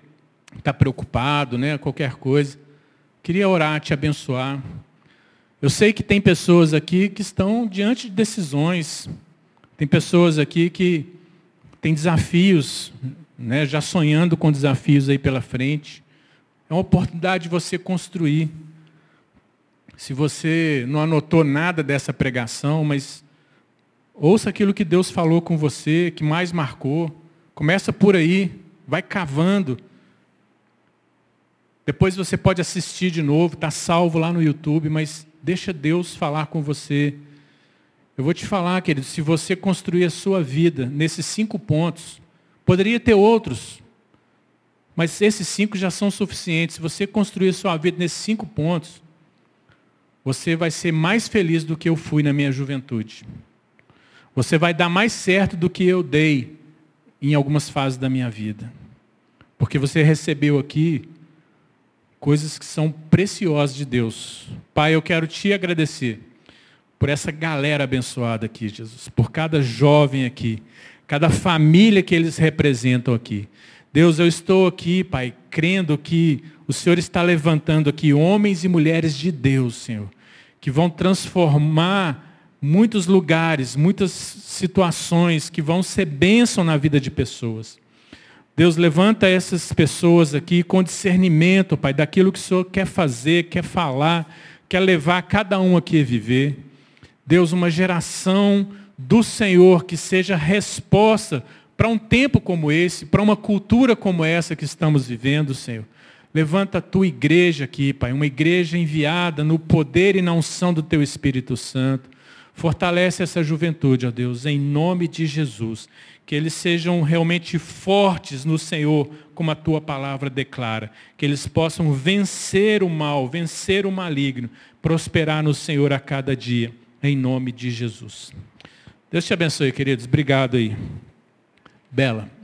está 0.57 0.73
preocupado, 0.73 1.57
né? 1.57 1.77
Qualquer 1.77 2.15
coisa. 2.15 2.57
Queria 3.21 3.49
orar, 3.49 3.81
te 3.81 3.93
abençoar. 3.93 4.63
Eu 5.61 5.69
sei 5.69 5.91
que 5.91 6.03
tem 6.03 6.21
pessoas 6.21 6.73
aqui 6.73 7.09
que 7.09 7.21
estão 7.21 7.67
diante 7.67 8.09
de 8.09 8.15
decisões. 8.15 9.09
Tem 9.75 9.87
pessoas 9.87 10.39
aqui 10.39 10.69
que 10.69 11.05
tem 11.81 11.93
desafios, 11.93 12.93
né, 13.37 13.65
já 13.65 13.81
sonhando 13.81 14.37
com 14.37 14.51
desafios 14.51 15.09
aí 15.09 15.17
pela 15.17 15.41
frente. 15.41 16.03
É 16.69 16.73
uma 16.73 16.79
oportunidade 16.79 17.43
de 17.43 17.49
você 17.49 17.77
construir. 17.77 18.49
Se 19.97 20.13
você 20.13 20.85
não 20.87 21.01
anotou 21.01 21.43
nada 21.43 21.83
dessa 21.83 22.13
pregação, 22.13 22.85
mas 22.85 23.21
ouça 24.13 24.49
aquilo 24.49 24.73
que 24.73 24.85
Deus 24.85 25.11
falou 25.11 25.41
com 25.41 25.57
você, 25.57 26.13
que 26.15 26.23
mais 26.23 26.53
marcou. 26.53 27.13
Começa 27.53 27.91
por 27.91 28.15
aí, 28.15 28.57
vai 28.87 29.01
cavando. 29.01 29.77
Depois 31.85 32.15
você 32.15 32.37
pode 32.37 32.61
assistir 32.61 33.11
de 33.11 33.21
novo, 33.21 33.55
está 33.55 33.69
salvo 33.69 34.17
lá 34.17 34.31
no 34.31 34.41
YouTube, 34.41 34.87
mas 34.87 35.27
deixa 35.43 35.73
Deus 35.73 36.15
falar 36.15 36.45
com 36.47 36.61
você 36.61 37.13
eu 38.17 38.23
vou 38.23 38.33
te 38.33 38.47
falar, 38.47 38.81
querido, 38.81 39.05
se 39.05 39.21
você 39.21 39.55
construir 39.55 40.03
a 40.03 40.09
sua 40.09 40.41
vida 40.41 40.87
nesses 40.87 41.23
cinco 41.23 41.59
pontos, 41.59 42.19
poderia 42.65 42.99
ter 42.99 43.13
outros, 43.13 43.79
mas 44.95 45.21
esses 45.21 45.47
cinco 45.47 45.77
já 45.77 45.91
são 45.91 46.09
suficientes. 46.09 46.77
Se 46.77 46.81
você 46.81 47.05
construir 47.05 47.49
a 47.49 47.53
sua 47.53 47.77
vida 47.77 47.99
nesses 47.99 48.17
cinco 48.17 48.47
pontos, 48.47 49.03
você 50.27 50.57
vai 50.57 50.69
ser 50.69 50.91
mais 50.91 51.25
feliz 51.25 51.63
do 51.63 51.77
que 51.77 51.87
eu 51.87 51.95
fui 51.95 52.21
na 52.21 52.33
minha 52.33 52.51
juventude. 52.51 53.23
Você 54.35 54.57
vai 54.57 54.73
dar 54.73 54.89
mais 54.89 55.13
certo 55.13 55.55
do 55.55 55.69
que 55.69 55.85
eu 55.85 56.03
dei 56.03 56.57
em 57.21 57.33
algumas 57.33 57.69
fases 57.69 57.97
da 57.97 58.09
minha 58.09 58.29
vida. 58.29 58.69
Porque 59.57 59.79
você 59.79 60.03
recebeu 60.03 60.59
aqui 60.59 61.07
coisas 62.19 62.59
que 62.59 62.65
são 62.65 62.91
preciosas 62.91 63.73
de 63.73 63.85
Deus. 63.85 64.49
Pai, 64.73 64.93
eu 64.93 65.01
quero 65.01 65.27
te 65.27 65.53
agradecer 65.53 66.19
por 66.99 67.07
essa 67.07 67.31
galera 67.31 67.85
abençoada 67.85 68.47
aqui, 68.47 68.67
Jesus, 68.67 69.07
por 69.07 69.31
cada 69.31 69.61
jovem 69.61 70.25
aqui, 70.25 70.61
cada 71.07 71.29
família 71.29 72.03
que 72.03 72.13
eles 72.13 72.35
representam 72.35 73.13
aqui. 73.13 73.47
Deus, 73.93 74.19
eu 74.19 74.27
estou 74.27 74.67
aqui, 74.67 75.05
Pai, 75.05 75.33
crendo 75.49 75.97
que 75.97 76.43
o 76.67 76.73
Senhor 76.73 76.99
está 76.99 77.21
levantando 77.21 77.89
aqui 77.89 78.13
homens 78.13 78.65
e 78.65 78.67
mulheres 78.67 79.15
de 79.15 79.31
Deus, 79.31 79.75
Senhor, 79.75 80.09
que 80.67 80.71
vão 80.71 80.89
transformar 80.89 82.57
muitos 82.61 83.07
lugares, 83.07 83.73
muitas 83.73 84.11
situações, 84.11 85.49
que 85.49 85.61
vão 85.61 85.81
ser 85.81 86.03
bênção 86.03 86.61
na 86.61 86.75
vida 86.75 86.99
de 86.99 87.09
pessoas. 87.09 87.79
Deus, 88.53 88.75
levanta 88.75 89.29
essas 89.29 89.71
pessoas 89.71 90.35
aqui 90.35 90.63
com 90.63 90.83
discernimento, 90.83 91.77
Pai, 91.77 91.93
daquilo 91.93 92.33
que 92.33 92.39
o 92.39 92.41
Senhor 92.41 92.65
quer 92.65 92.85
fazer, 92.85 93.43
quer 93.43 93.63
falar, 93.63 94.29
quer 94.67 94.81
levar 94.81 95.21
cada 95.21 95.57
um 95.57 95.77
aqui 95.77 96.01
a 96.01 96.03
viver. 96.03 96.59
Deus, 97.25 97.53
uma 97.53 97.69
geração 97.71 98.67
do 98.97 99.23
Senhor 99.23 99.85
que 99.85 99.95
seja 99.95 100.35
resposta 100.35 101.45
para 101.77 101.87
um 101.87 101.97
tempo 101.97 102.41
como 102.41 102.73
esse, 102.73 103.05
para 103.05 103.21
uma 103.21 103.37
cultura 103.37 103.95
como 103.95 104.25
essa 104.25 104.53
que 104.53 104.65
estamos 104.65 105.07
vivendo, 105.07 105.55
Senhor. 105.55 105.85
Levanta 106.37 106.77
a 106.77 106.81
tua 106.81 107.07
igreja 107.07 107.63
aqui, 107.63 107.91
Pai, 107.91 108.13
uma 108.13 108.27
igreja 108.27 108.77
enviada 108.77 109.43
no 109.43 109.57
poder 109.57 110.15
e 110.15 110.21
na 110.21 110.33
unção 110.33 110.71
do 110.71 110.83
teu 110.83 111.01
Espírito 111.01 111.57
Santo. 111.57 112.11
Fortalece 112.53 113.23
essa 113.23 113.41
juventude, 113.41 114.05
ó 114.05 114.11
Deus, 114.11 114.45
em 114.45 114.59
nome 114.59 115.07
de 115.07 115.25
Jesus. 115.25 115.89
Que 116.27 116.35
eles 116.35 116.53
sejam 116.53 117.01
realmente 117.01 117.57
fortes 117.57 118.45
no 118.45 118.59
Senhor, 118.59 119.09
como 119.33 119.49
a 119.49 119.55
tua 119.55 119.81
palavra 119.81 120.29
declara. 120.29 120.91
Que 121.17 121.25
eles 121.25 121.47
possam 121.47 121.91
vencer 121.91 122.83
o 122.83 122.89
mal, 122.89 123.27
vencer 123.27 123.87
o 123.87 123.91
maligno, 123.91 124.47
prosperar 124.79 125.41
no 125.41 125.55
Senhor 125.55 125.91
a 125.91 125.99
cada 125.99 126.35
dia 126.35 126.71
em 127.01 127.17
nome 127.17 127.51
de 127.51 127.71
Jesus. 127.71 128.31
Deus 129.09 129.25
te 129.25 129.33
abençoe, 129.33 129.71
queridos. 129.71 130.05
Obrigado 130.05 130.55
aí. 130.55 130.77
Bela. 131.89 132.36